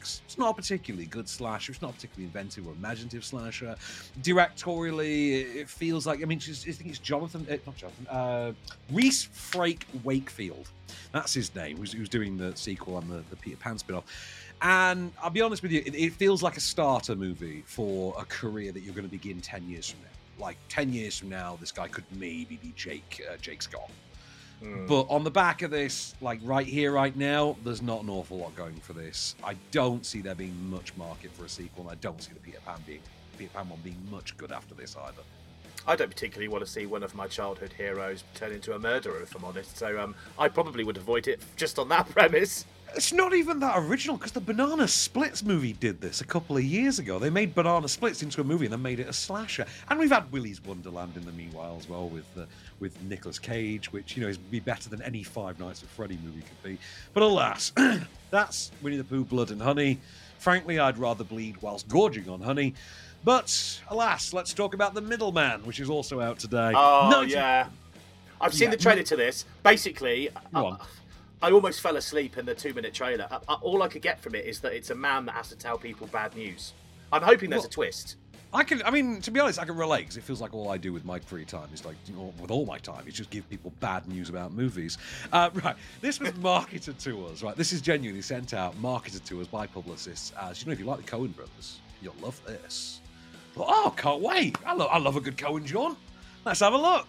effects. 0.04 0.22
It's 0.26 0.38
not 0.38 0.50
a 0.50 0.54
particularly 0.54 1.06
good 1.06 1.28
slasher. 1.28 1.72
It's 1.72 1.82
not 1.82 1.90
a 1.90 1.94
particularly 1.94 2.24
inventive 2.26 2.66
or 2.66 2.72
imaginative 2.72 3.24
slasher. 3.24 3.76
Directorially, 4.22 5.56
it- 5.56 5.64
feels 5.68 6.06
like, 6.06 6.22
I 6.22 6.26
mean, 6.26 6.38
I 6.38 6.52
think 6.52 6.90
it's 6.90 6.98
Jonathan, 6.98 7.46
eh, 7.48 7.56
not 7.66 7.76
Jonathan, 7.76 8.06
uh, 8.08 8.52
Reese 8.92 9.26
Frake 9.26 9.82
Wakefield. 10.04 10.68
That's 11.12 11.32
his 11.32 11.54
name, 11.54 11.78
who's, 11.78 11.92
who's 11.92 12.08
doing 12.08 12.36
the 12.36 12.54
sequel 12.54 12.98
and 12.98 13.10
the, 13.10 13.24
the 13.30 13.36
Peter 13.36 13.56
Pan 13.56 13.78
spin 13.78 13.96
off. 13.96 14.04
And 14.62 15.10
I'll 15.22 15.30
be 15.30 15.40
honest 15.40 15.62
with 15.62 15.72
you, 15.72 15.82
it, 15.84 15.94
it 15.94 16.12
feels 16.12 16.42
like 16.42 16.56
a 16.56 16.60
starter 16.60 17.16
movie 17.16 17.64
for 17.66 18.14
a 18.18 18.24
career 18.26 18.72
that 18.72 18.80
you're 18.80 18.94
going 18.94 19.06
to 19.06 19.10
begin 19.10 19.40
10 19.40 19.68
years 19.68 19.90
from 19.90 20.00
now. 20.02 20.44
Like 20.44 20.56
10 20.68 20.92
years 20.92 21.18
from 21.18 21.30
now, 21.30 21.56
this 21.60 21.72
guy 21.72 21.88
could 21.88 22.04
maybe 22.12 22.58
be 22.62 22.72
Jake, 22.76 23.22
uh, 23.30 23.36
Jake 23.38 23.62
Scott. 23.62 23.90
Hmm. 24.64 24.86
But 24.86 25.02
on 25.10 25.24
the 25.24 25.30
back 25.30 25.60
of 25.62 25.70
this, 25.70 26.14
like 26.20 26.40
right 26.42 26.66
here, 26.66 26.92
right 26.92 27.14
now, 27.14 27.56
there's 27.64 27.82
not 27.82 28.02
an 28.02 28.08
awful 28.08 28.38
lot 28.38 28.56
going 28.56 28.76
for 28.76 28.94
this. 28.94 29.34
I 29.44 29.56
don't 29.70 30.06
see 30.06 30.22
there 30.22 30.34
being 30.34 30.56
much 30.70 30.96
market 30.96 31.32
for 31.32 31.44
a 31.44 31.48
sequel, 31.48 31.84
and 31.84 31.92
I 31.92 31.96
don't 32.00 32.22
see 32.22 32.32
the 32.32 32.40
Peter 32.40 32.58
Pan 32.64 32.78
being 32.86 33.00
Peter 33.36 33.50
Pan 33.54 33.68
one 33.68 33.80
being 33.82 34.00
much 34.10 34.36
good 34.36 34.52
after 34.52 34.74
this 34.74 34.96
either. 34.96 35.22
I 35.86 35.96
don't 35.96 36.08
particularly 36.10 36.48
want 36.48 36.64
to 36.64 36.70
see 36.70 36.86
one 36.86 37.02
of 37.02 37.14
my 37.14 37.26
childhood 37.26 37.74
heroes 37.76 38.24
turn 38.34 38.52
into 38.52 38.74
a 38.74 38.78
murderer, 38.78 39.20
if 39.20 39.34
I'm 39.34 39.44
honest. 39.44 39.76
So 39.76 40.00
um, 40.00 40.14
I 40.38 40.48
probably 40.48 40.82
would 40.82 40.96
avoid 40.96 41.28
it 41.28 41.42
just 41.56 41.78
on 41.78 41.88
that 41.90 42.08
premise. 42.10 42.64
It's 42.96 43.12
not 43.12 43.34
even 43.34 43.58
that 43.58 43.74
original 43.76 44.16
because 44.16 44.32
the 44.32 44.40
Banana 44.40 44.86
Splits 44.86 45.42
movie 45.42 45.72
did 45.72 46.00
this 46.00 46.20
a 46.20 46.24
couple 46.24 46.56
of 46.56 46.62
years 46.62 47.00
ago. 47.00 47.18
They 47.18 47.28
made 47.28 47.54
Banana 47.54 47.88
Splits 47.88 48.22
into 48.22 48.40
a 48.40 48.44
movie 48.44 48.66
and 48.66 48.72
then 48.72 48.82
made 48.82 49.00
it 49.00 49.08
a 49.08 49.12
slasher. 49.12 49.66
And 49.90 49.98
we've 49.98 50.12
had 50.12 50.30
Willy's 50.30 50.62
Wonderland 50.64 51.16
in 51.16 51.26
the 51.26 51.32
meanwhile 51.32 51.76
as 51.78 51.88
well 51.88 52.08
with 52.08 52.26
uh, 52.38 52.44
with 52.80 53.00
Nicolas 53.02 53.38
Cage, 53.38 53.92
which 53.92 54.16
you 54.16 54.22
know 54.22 54.28
is 54.28 54.38
be 54.38 54.60
better 54.60 54.88
than 54.88 55.02
any 55.02 55.22
Five 55.22 55.58
Nights 55.60 55.82
at 55.82 55.88
Freddy 55.90 56.18
movie 56.24 56.40
could 56.42 56.62
be. 56.62 56.78
But 57.12 57.22
alas, 57.22 57.72
that's 58.30 58.70
Winnie 58.82 58.96
the 58.96 59.04
Pooh, 59.04 59.24
Blood 59.24 59.50
and 59.50 59.60
Honey. 59.62 59.98
Frankly, 60.38 60.78
I'd 60.78 60.98
rather 60.98 61.24
bleed 61.24 61.56
whilst 61.62 61.88
gorging 61.88 62.28
on 62.28 62.40
honey. 62.40 62.74
But 63.24 63.80
alas, 63.88 64.34
let's 64.34 64.52
talk 64.52 64.74
about 64.74 64.92
the 64.92 65.00
Middleman, 65.00 65.64
which 65.64 65.80
is 65.80 65.88
also 65.88 66.20
out 66.20 66.38
today. 66.38 66.72
Oh, 66.76 67.08
90 67.10 67.32
yeah. 67.32 67.68
I've 68.40 68.52
seen 68.52 68.66
Yeah. 68.66 68.70
the 68.72 68.82
trailer 68.82 69.02
to 69.04 69.16
this. 69.16 69.46
Basically, 69.62 70.28
I. 70.54 70.76
I 71.42 71.50
almost 71.50 71.82
fell 71.82 71.96
asleep 71.96 72.38
in 72.38 72.46
the 72.46 72.54
two 72.54 72.72
minute 72.72 72.94
trailer. 72.94 73.26
I, 73.30 73.38
I- 73.48 73.54
all 73.56 73.82
I 73.82 73.88
could 73.88 74.00
get 74.02 74.18
from 74.20 74.34
it 74.34 74.46
is 74.46 74.60
that 74.60 74.72
it's 74.72 74.88
a 74.90 74.94
man 74.94 75.26
that 75.26 75.32
has 75.32 75.48
to 75.50 75.56
tell 75.56 75.76
people 75.76 76.06
bad 76.06 76.34
news. 76.34 76.72
I'm 77.12 77.20
hoping 77.22 77.50
there's 77.50 77.62
Well- 77.62 77.68
a 77.68 77.72
twist. 77.72 78.16
I 78.54 78.62
can, 78.62 78.82
I 78.84 78.90
mean, 78.90 79.20
to 79.22 79.32
be 79.32 79.40
honest, 79.40 79.58
I 79.58 79.64
can 79.64 79.76
relate 79.76 80.02
because 80.02 80.16
it 80.16 80.22
feels 80.22 80.40
like 80.40 80.54
all 80.54 80.70
I 80.70 80.78
do 80.78 80.92
with 80.92 81.04
my 81.04 81.18
free 81.18 81.44
time 81.44 81.68
is 81.74 81.84
like, 81.84 81.96
you 82.06 82.14
know, 82.14 82.32
with 82.40 82.52
all 82.52 82.64
my 82.64 82.78
time, 82.78 83.06
is 83.08 83.14
just 83.14 83.30
give 83.30 83.48
people 83.50 83.72
bad 83.80 84.06
news 84.06 84.28
about 84.28 84.52
movies. 84.52 84.96
Uh, 85.32 85.50
right, 85.64 85.74
this 86.00 86.20
was 86.20 86.34
marketed 86.36 86.96
to 87.00 87.26
us, 87.26 87.42
right? 87.42 87.56
This 87.56 87.72
is 87.72 87.80
genuinely 87.80 88.22
sent 88.22 88.54
out, 88.54 88.78
marketed 88.78 89.24
to 89.24 89.40
us 89.40 89.48
by 89.48 89.66
publicists 89.66 90.32
as, 90.40 90.60
you 90.60 90.66
know, 90.66 90.72
if 90.72 90.78
you 90.78 90.86
like 90.86 91.04
the 91.04 91.10
Coen 91.10 91.34
brothers, 91.34 91.80
you'll 92.00 92.14
love 92.22 92.40
this. 92.46 93.00
But, 93.56 93.66
oh, 93.68 93.92
can't 93.96 94.20
wait. 94.20 94.56
I, 94.64 94.74
lo- 94.74 94.86
I 94.86 94.98
love 94.98 95.16
a 95.16 95.20
good 95.20 95.36
Coen 95.36 95.64
John. 95.64 95.96
Let's 96.44 96.60
have 96.60 96.74
a 96.74 96.78
look. 96.78 97.08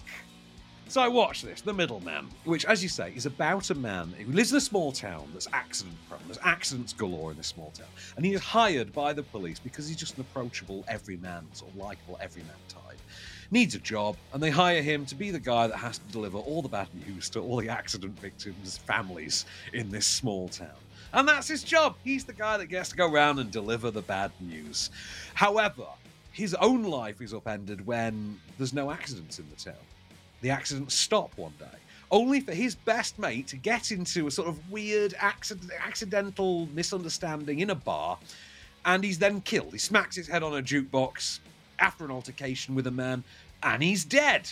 So 0.87 1.01
I 1.01 1.07
watched 1.07 1.43
this, 1.43 1.61
The 1.61 1.73
Middleman, 1.73 2.27
which, 2.43 2.63
as 2.63 2.83
you 2.83 2.89
say, 2.89 3.11
is 3.15 3.25
about 3.25 3.71
a 3.71 3.75
man 3.75 4.13
who 4.19 4.31
lives 4.31 4.51
in 4.51 4.57
a 4.57 4.61
small 4.61 4.91
town 4.91 5.27
that's 5.33 5.47
accident 5.51 5.97
prone. 6.07 6.21
There's 6.27 6.37
accidents 6.43 6.93
galore 6.93 7.31
in 7.31 7.37
this 7.37 7.47
small 7.47 7.71
town. 7.71 7.87
And 8.15 8.25
he 8.25 8.33
is 8.33 8.41
hired 8.41 8.93
by 8.93 9.11
the 9.11 9.23
police 9.23 9.57
because 9.57 9.87
he's 9.87 9.97
just 9.97 10.15
an 10.15 10.21
approachable 10.21 10.85
everyman, 10.87 11.47
sort 11.53 11.71
of 11.71 11.77
likable 11.77 12.19
everyman 12.21 12.55
type. 12.69 12.99
Needs 13.49 13.73
a 13.73 13.79
job, 13.79 14.15
and 14.31 14.41
they 14.41 14.51
hire 14.51 14.83
him 14.83 15.07
to 15.07 15.15
be 15.15 15.31
the 15.31 15.39
guy 15.39 15.65
that 15.65 15.77
has 15.77 15.97
to 15.97 16.05
deliver 16.11 16.37
all 16.37 16.61
the 16.61 16.69
bad 16.69 16.87
news 17.07 17.29
to 17.31 17.39
all 17.39 17.57
the 17.57 17.69
accident 17.69 18.19
victims' 18.19 18.77
families 18.77 19.45
in 19.73 19.89
this 19.89 20.05
small 20.05 20.47
town. 20.49 20.69
And 21.13 21.27
that's 21.27 21.47
his 21.47 21.63
job. 21.63 21.95
He's 22.03 22.25
the 22.25 22.33
guy 22.33 22.57
that 22.57 22.67
gets 22.67 22.89
to 22.89 22.95
go 22.95 23.11
around 23.11 23.39
and 23.39 23.49
deliver 23.49 23.89
the 23.89 24.03
bad 24.03 24.31
news. 24.39 24.91
However, 25.33 25.87
his 26.31 26.53
own 26.55 26.83
life 26.83 27.21
is 27.21 27.33
upended 27.33 27.87
when 27.87 28.39
there's 28.59 28.73
no 28.73 28.91
accidents 28.91 29.39
in 29.39 29.49
the 29.49 29.55
town 29.55 29.81
the 30.45 30.51
accidents 30.51 30.93
stop 30.93 31.35
one 31.37 31.53
day, 31.57 31.79
only 32.11 32.39
for 32.39 32.53
his 32.53 32.75
best 32.75 33.17
mate 33.17 33.47
to 33.47 33.57
get 33.57 33.89
into 33.89 34.27
a 34.27 34.31
sort 34.31 34.47
of 34.47 34.69
weird 34.69 35.15
accident, 35.17 35.71
accidental 35.83 36.67
misunderstanding 36.67 37.61
in 37.61 37.71
a 37.71 37.75
bar, 37.75 38.19
and 38.85 39.03
he's 39.03 39.17
then 39.17 39.41
killed. 39.41 39.71
He 39.71 39.79
smacks 39.79 40.15
his 40.15 40.27
head 40.27 40.43
on 40.43 40.55
a 40.55 40.61
jukebox 40.61 41.39
after 41.79 42.05
an 42.05 42.11
altercation 42.11 42.75
with 42.75 42.85
a 42.85 42.91
man, 42.91 43.23
and 43.63 43.81
he's 43.81 44.05
dead. 44.05 44.47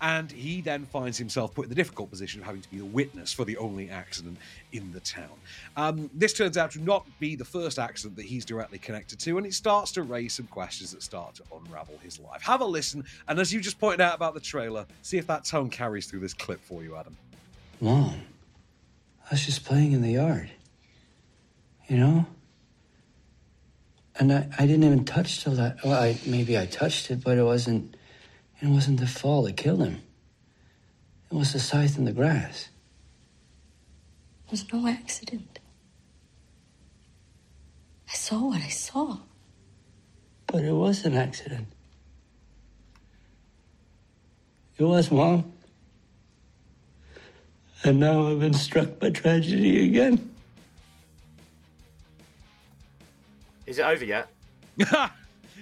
And 0.00 0.30
he 0.30 0.60
then 0.60 0.86
finds 0.86 1.16
himself 1.16 1.54
put 1.54 1.64
in 1.64 1.68
the 1.68 1.74
difficult 1.74 2.10
position 2.10 2.40
of 2.40 2.46
having 2.46 2.60
to 2.60 2.70
be 2.70 2.78
the 2.78 2.84
witness 2.84 3.32
for 3.32 3.44
the 3.44 3.56
only 3.56 3.88
accident 3.88 4.36
in 4.72 4.92
the 4.92 5.00
town. 5.00 5.30
Um, 5.76 6.10
this 6.12 6.32
turns 6.32 6.58
out 6.58 6.72
to 6.72 6.82
not 6.82 7.06
be 7.20 7.36
the 7.36 7.44
first 7.44 7.78
accident 7.78 8.16
that 8.16 8.26
he's 8.26 8.44
directly 8.44 8.78
connected 8.78 9.18
to, 9.20 9.38
and 9.38 9.46
it 9.46 9.54
starts 9.54 9.92
to 9.92 10.02
raise 10.02 10.34
some 10.34 10.46
questions 10.46 10.92
that 10.92 11.02
start 11.02 11.36
to 11.36 11.42
unravel 11.54 11.98
his 12.02 12.18
life. 12.20 12.42
Have 12.42 12.60
a 12.60 12.66
listen, 12.66 13.04
and 13.28 13.38
as 13.38 13.52
you 13.52 13.60
just 13.60 13.78
pointed 13.80 14.00
out 14.00 14.14
about 14.14 14.34
the 14.34 14.40
trailer, 14.40 14.84
see 15.02 15.16
if 15.16 15.26
that 15.28 15.44
tone 15.44 15.70
carries 15.70 16.06
through 16.06 16.20
this 16.20 16.34
clip 16.34 16.60
for 16.60 16.82
you, 16.82 16.96
Adam. 16.96 17.16
Mom, 17.80 18.20
I 19.26 19.34
was 19.34 19.46
just 19.46 19.64
playing 19.64 19.92
in 19.92 20.02
the 20.02 20.12
yard. 20.12 20.50
You 21.88 21.98
know? 21.98 22.26
And 24.16 24.32
I, 24.32 24.48
I 24.58 24.66
didn't 24.66 24.84
even 24.84 25.04
touch 25.04 25.42
till 25.42 25.54
that. 25.54 25.78
well, 25.84 26.00
I 26.00 26.18
maybe 26.26 26.56
I 26.56 26.66
touched 26.66 27.10
it, 27.10 27.24
but 27.24 27.36
it 27.36 27.42
wasn't 27.42 27.96
it 28.64 28.70
wasn't 28.70 28.98
the 28.98 29.06
fall 29.06 29.42
that 29.42 29.58
killed 29.58 29.80
him. 29.80 30.00
It 31.30 31.34
was 31.34 31.52
the 31.52 31.60
scythe 31.60 31.98
in 31.98 32.06
the 32.06 32.12
grass. 32.12 32.70
It 34.46 34.50
was 34.50 34.72
no 34.72 34.86
accident. 34.88 35.58
I 38.08 38.14
saw 38.14 38.46
what 38.46 38.62
I 38.62 38.68
saw. 38.68 39.18
But 40.46 40.64
it 40.64 40.72
was 40.72 41.04
an 41.04 41.14
accident. 41.14 41.66
It 44.78 44.84
was, 44.84 45.10
Mom. 45.10 45.52
And 47.82 48.00
now 48.00 48.28
I've 48.28 48.40
been 48.40 48.54
struck 48.54 48.98
by 48.98 49.10
tragedy 49.10 49.84
again. 49.86 50.30
Is 53.66 53.78
it 53.78 53.82
over 53.82 54.04
yet? 54.04 54.28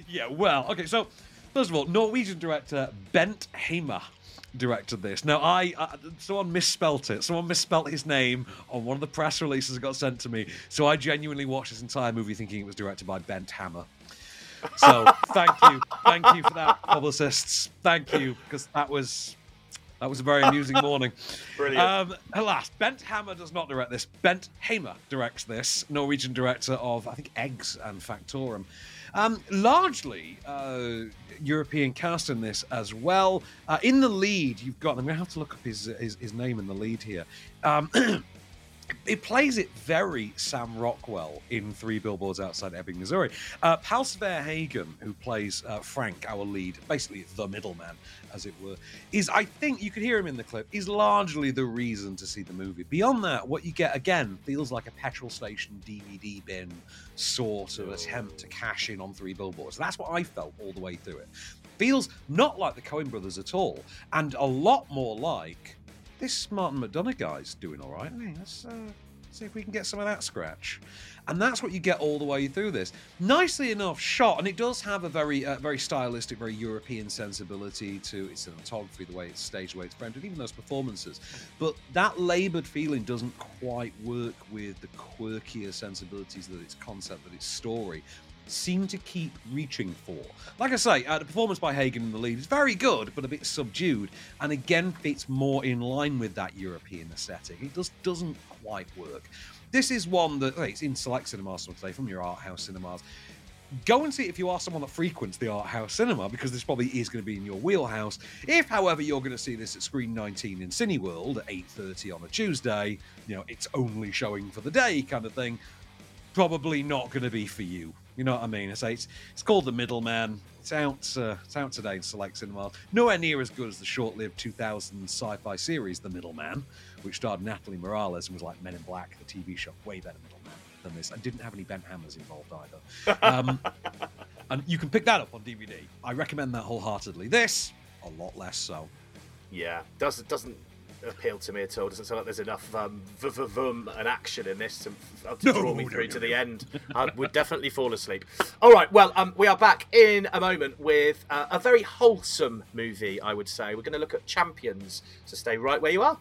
yeah, 0.09 0.28
well, 0.30 0.66
okay, 0.71 0.87
so 0.87 1.09
first 1.54 1.71
of 1.71 1.76
all, 1.76 1.87
Norwegian 1.87 2.38
director 2.38 2.90
Bent 3.12 3.49
Hamer 3.54 4.02
directed 4.56 5.02
this. 5.02 5.25
Now, 5.25 5.38
I 5.38 5.73
uh, 5.76 5.97
someone 6.18 6.52
misspelt 6.52 7.11
it. 7.11 7.25
Someone 7.25 7.47
misspelt 7.47 7.90
his 7.90 8.04
name 8.04 8.47
on 8.68 8.85
one 8.85 8.97
of 8.97 9.00
the 9.00 9.06
press 9.06 9.40
releases 9.40 9.75
that 9.76 9.80
got 9.80 9.97
sent 9.97 10.21
to 10.21 10.28
me. 10.28 10.47
So 10.68 10.87
I 10.87 10.97
genuinely 10.97 11.44
watched 11.44 11.71
this 11.71 11.82
entire 11.82 12.12
movie 12.12 12.35
thinking 12.35 12.61
it 12.61 12.66
was 12.66 12.75
directed 12.75 13.06
by 13.06 13.18
Bent 13.18 13.50
Hammer. 13.50 13.85
So 14.76 15.11
thank 15.35 15.50
you, 15.62 15.80
thank 16.04 16.26
you 16.35 16.42
for 16.42 16.54
that, 16.54 16.80
publicists. 16.82 17.68
Thank 17.82 18.12
you, 18.12 18.37
because 18.44 18.66
that 18.75 18.88
was 18.88 19.37
that 20.00 20.09
was 20.09 20.21
a 20.21 20.23
very 20.23 20.42
amusing 20.42 20.76
morning. 20.82 21.12
Brilliant. 21.56 21.80
Um, 21.80 22.14
alas, 22.32 22.71
Bent 22.78 23.02
Hammer 23.02 23.35
does 23.35 23.53
not 23.53 23.68
direct 23.68 23.90
this. 23.90 24.07
Bent 24.22 24.48
Hamer 24.61 24.94
directs 25.09 25.44
this. 25.44 25.85
Norwegian 25.88 26.33
director 26.33 26.74
of 26.74 27.09
I 27.09 27.14
think 27.14 27.31
Eggs 27.37 27.77
and 27.83 28.00
Factotum. 28.00 28.64
Um, 29.14 29.42
largely 29.51 30.38
uh, 30.46 31.05
European 31.42 31.92
cast 31.92 32.31
in 32.31 32.40
this 32.40 32.64
as 32.70 32.94
well. 32.94 33.42
Uh, 33.68 33.79
in 33.83 34.01
the 34.01 34.09
lead, 34.09 34.61
you've 34.61 34.81
got. 34.81 34.96
I'm 34.98 35.05
going 35.05 35.14
to 35.14 35.14
have 35.14 35.29
to 35.31 35.38
look 35.38 35.55
up 35.55 35.64
his 35.64 35.85
his, 35.85 36.16
his 36.20 36.33
name 36.33 36.59
in 36.59 36.66
the 36.66 36.75
lead 36.75 37.03
here. 37.03 37.25
Um, 37.62 37.90
it 39.07 39.22
plays 39.22 39.59
it 39.59 39.70
very 39.70 40.33
Sam 40.37 40.76
Rockwell 40.76 41.42
in 41.50 41.72
Three 41.72 41.98
Billboards 41.98 42.40
Outside 42.40 42.74
Ebbing, 42.74 42.98
Missouri. 42.98 43.31
Uh, 43.62 43.76
Pal 43.78 44.05
Hagen, 44.05 44.94
who 45.00 45.12
plays 45.14 45.62
uh, 45.66 45.81
Frank, 45.81 46.24
our 46.28 46.44
lead, 46.44 46.78
basically 46.88 47.24
the 47.37 47.48
middleman, 47.48 47.96
as 48.33 48.46
it 48.46 48.55
were, 48.62 48.76
is, 49.12 49.28
I 49.28 49.44
think, 49.44 49.83
you 49.83 49.90
could 49.90 50.02
hear 50.02 50.18
him 50.18 50.26
in 50.26 50.37
the 50.37 50.44
clip, 50.44 50.66
is 50.72 50.88
largely 50.88 51.50
the 51.50 51.64
reason 51.64 52.16
to 52.16 52.26
see 52.26 52.42
the 52.42 52.52
movie. 52.52 52.85
Beyond 52.85 53.24
that, 53.24 53.46
what 53.46 53.64
you 53.64 53.72
get, 53.72 53.94
again, 53.94 54.38
feels 54.44 54.72
like 54.72 54.87
a 54.87 54.92
petrol 54.92 55.31
station 55.31 55.81
DVD 55.87 56.44
bin 56.44 56.72
sort 57.16 57.78
of 57.78 57.92
attempt 57.92 58.38
to 58.38 58.46
cash 58.48 58.90
in 58.90 59.00
on 59.00 59.12
Three 59.12 59.35
Billboards. 59.35 59.76
That's 59.76 59.98
what 59.98 60.11
I 60.11 60.22
felt 60.22 60.55
all 60.61 60.72
the 60.72 60.81
way 60.81 60.96
through 60.96 61.18
it. 61.18 61.28
Feels 61.78 62.09
not 62.28 62.59
like 62.59 62.74
the 62.74 62.83
Coen 62.83 63.11
brothers 63.11 63.38
at 63.38 63.55
all, 63.55 63.83
and 64.12 64.35
a 64.35 64.44
lot 64.44 64.90
more 64.90 65.16
like 65.16 65.76
this 66.22 66.52
Martin 66.52 66.80
McDonagh 66.80 67.18
guy's 67.18 67.54
doing 67.54 67.80
all 67.80 67.90
right. 67.90 68.12
Let's 68.38 68.64
uh, 68.64 68.72
see 69.32 69.44
if 69.44 69.56
we 69.56 69.62
can 69.64 69.72
get 69.72 69.87
some 69.87 69.98
of 69.98 70.06
that 70.06 70.22
scratch. 70.22 70.80
And 71.26 71.42
that's 71.42 71.64
what 71.64 71.72
you 71.72 71.80
get 71.80 71.98
all 71.98 72.16
the 72.16 72.24
way 72.24 72.46
through 72.46 72.70
this. 72.70 72.92
Nicely 73.18 73.72
enough 73.72 73.98
shot, 73.98 74.38
and 74.38 74.46
it 74.46 74.56
does 74.56 74.80
have 74.82 75.02
a 75.02 75.08
very, 75.08 75.44
uh, 75.44 75.56
very 75.56 75.78
stylistic, 75.78 76.38
very 76.38 76.54
European 76.54 77.11
sensibility 77.11 77.98
to 77.98 78.30
its 78.30 78.46
cinematography, 78.46 79.04
the 79.04 79.12
way 79.12 79.26
it's 79.26 79.40
staged, 79.40 79.74
the 79.74 79.80
way 79.80 79.87
it's 79.87 79.96
framed, 79.96 80.14
and 80.14 80.24
even 80.24 80.38
those 80.38 80.52
performances. 80.52 81.20
But 81.58 81.74
that 81.92 82.20
laboured 82.20 82.68
feeling 82.68 83.02
doesn't 83.02 83.37
quite 83.61 83.92
work 84.04 84.35
with 84.52 84.80
the 84.80 84.88
quirkier 84.96 85.72
sensibilities 85.72 86.46
that 86.46 86.61
its 86.61 86.76
concept, 86.76 87.24
that 87.24 87.35
its 87.35 87.46
story 87.46 88.04
seem 88.46 88.87
to 88.88 88.98
keep 88.98 89.33
reaching 89.52 89.94
for. 90.07 90.18
Like 90.59 90.72
I 90.72 90.76
say, 90.76 91.05
uh, 91.05 91.18
the 91.18 91.24
performance 91.24 91.59
by 91.59 91.72
Hagen 91.72 92.02
in 92.02 92.12
the 92.12 92.18
lead 92.18 92.38
is 92.38 92.46
very 92.46 92.74
good, 92.74 93.12
but 93.14 93.24
a 93.24 93.28
bit 93.28 93.46
subdued, 93.46 94.11
and 94.40 94.52
again 94.52 94.92
fits 94.92 95.28
more 95.28 95.64
in 95.64 95.81
line 95.81 96.18
with 96.18 96.35
that 96.35 96.57
European 96.57 97.11
aesthetic. 97.12 97.59
It 97.62 97.74
just 97.74 97.92
doesn't 98.02 98.37
quite 98.62 98.88
work. 98.96 99.28
This 99.70 99.90
is 99.90 100.07
one 100.07 100.38
that 100.40 100.57
okay, 100.59 100.70
it's 100.70 100.83
in 100.83 100.94
select 100.94 101.28
cinemas 101.28 101.66
today 101.66 101.92
from 101.92 102.09
your 102.09 102.22
art 102.22 102.38
house 102.38 102.64
cinemas. 102.64 103.02
Go 103.87 104.05
and 104.05 104.12
see 104.12 104.24
it 104.24 104.28
if 104.28 104.38
you 104.38 104.50
are 104.50 104.61
someone 104.61 104.83
that 104.83 104.90
frequents 104.90 105.38
the 105.38 105.48
art 105.48 105.64
house 105.64 105.94
cinema, 105.94 106.28
because 106.28 106.52
this 106.52 106.62
probably 106.62 106.88
is 106.88 107.09
going 107.09 107.22
to 107.22 107.26
be 107.26 107.38
in 107.38 107.46
your 107.46 107.57
wheelhouse. 107.57 108.18
If, 108.46 108.68
however, 108.68 109.00
you're 109.00 109.20
going 109.20 109.33
to 109.33 109.38
see 109.38 109.55
this 109.57 109.76
at 109.76 109.83
Screen 109.83 110.12
19 110.12 110.61
in 110.61 110.68
Cineworld 110.68 111.38
at 111.38 111.46
8:30 111.46 112.14
on 112.14 112.22
a 112.22 112.28
Tuesday, 112.28 112.98
you 113.26 113.37
know 113.37 113.44
it's 113.48 113.68
only 113.72 114.12
showing 114.12 114.50
for 114.50 114.61
the 114.61 114.70
day 114.70 115.00
kind 115.00 115.24
of 115.24 115.33
thing. 115.33 115.59
Probably 116.35 116.83
not 116.83 117.11
going 117.11 117.22
to 117.22 117.31
be 117.31 117.46
for 117.46 117.62
you. 117.62 117.94
You 118.16 118.25
know 118.25 118.35
what 118.35 118.42
I 118.42 118.46
mean? 118.46 118.70
It's 118.70 118.83
it's, 118.83 119.09
it's 119.33 119.42
called 119.42 119.64
The 119.64 119.72
Middleman. 119.72 120.40
It's 120.61 120.72
out 120.72 121.16
uh, 121.16 121.37
it's 121.44 121.57
out 121.57 121.72
today 121.72 121.96
in 121.96 122.03
select 122.03 122.37
cinemas. 122.38 122.72
Nowhere 122.92 123.18
near 123.18 123.40
as 123.40 123.51
good 123.51 123.68
as 123.68 123.79
the 123.79 123.85
short-lived 123.85 124.38
2000 124.38 125.05
sci-fi 125.05 125.57
series 125.57 125.98
The 125.98 126.11
Middleman, 126.11 126.64
which 127.03 127.16
starred 127.16 127.42
Natalie 127.42 127.79
Morales 127.79 128.29
and 128.29 128.35
was 128.35 128.42
like 128.42 128.62
Men 128.62 128.75
in 128.75 128.83
Black, 128.83 129.16
the 129.18 129.25
TV 129.25 129.57
show. 129.57 129.72
Way 129.85 130.01
better 130.01 130.18
Middleman 130.25 130.53
than 130.83 130.94
this. 130.94 131.11
And 131.11 131.22
didn't 131.22 131.40
have 131.40 131.55
any 131.55 131.64
bent 131.64 131.85
Hammers 131.85 132.16
involved 132.16 132.53
either. 132.53 133.18
Um, 133.22 133.59
and 134.51 134.62
you 134.66 134.79
can 134.79 134.90
pick 134.90 135.05
that 135.07 135.20
up 135.20 135.35
on 135.35 135.40
DVD. 135.40 135.79
I 136.05 136.12
recommend 136.12 136.55
that 136.55 136.62
wholeheartedly. 136.62 137.29
This 137.29 137.72
a 138.05 138.22
lot 138.22 138.37
less 138.37 138.57
so. 138.57 138.88
Yeah, 139.51 139.83
doesn't 139.98 140.29
doesn't 140.29 140.57
appeal 141.07 141.38
to 141.38 141.53
me 141.53 141.62
at 141.62 141.77
all. 141.79 141.88
Doesn't 141.88 142.05
sound 142.05 142.19
like 142.19 142.25
there's 142.25 142.41
enough 142.41 142.75
um, 142.75 143.03
vum 143.19 143.91
and 143.97 144.07
action 144.07 144.47
in 144.47 144.59
this 144.59 144.79
to, 144.81 144.91
to 145.37 145.47
No, 145.47 145.53
draw 145.53 145.75
me 145.75 145.85
no, 145.85 145.91
through 145.91 146.05
no, 146.05 146.11
to 146.11 146.21
the 146.21 146.35
end. 146.35 146.67
I 146.95 147.11
would 147.17 147.33
definitely 147.33 147.71
fall 147.71 147.93
asleep. 147.93 148.25
All 148.61 148.73
right, 148.73 148.91
well, 148.93 149.12
um, 149.17 149.35
we 149.37 149.47
are 149.47 149.57
back 149.57 149.87
in 149.95 150.29
a 150.33 150.41
moment 150.41 150.79
with 150.81 151.25
uh, 151.31 151.47
a 151.51 151.59
very 151.59 151.83
wholesome 151.83 152.65
movie, 152.73 153.21
I 153.21 153.35
would 153.35 153.49
say. 153.49 153.75
We're 153.75 153.83
going 153.83 153.93
to 153.95 153.99
look 153.99 154.15
at 154.15 154.27
Champions, 154.27 155.03
so 155.25 155.37
stay 155.37 155.57
right 155.57 155.81
where 155.81 155.93
you 155.93 156.03
are. 156.03 156.19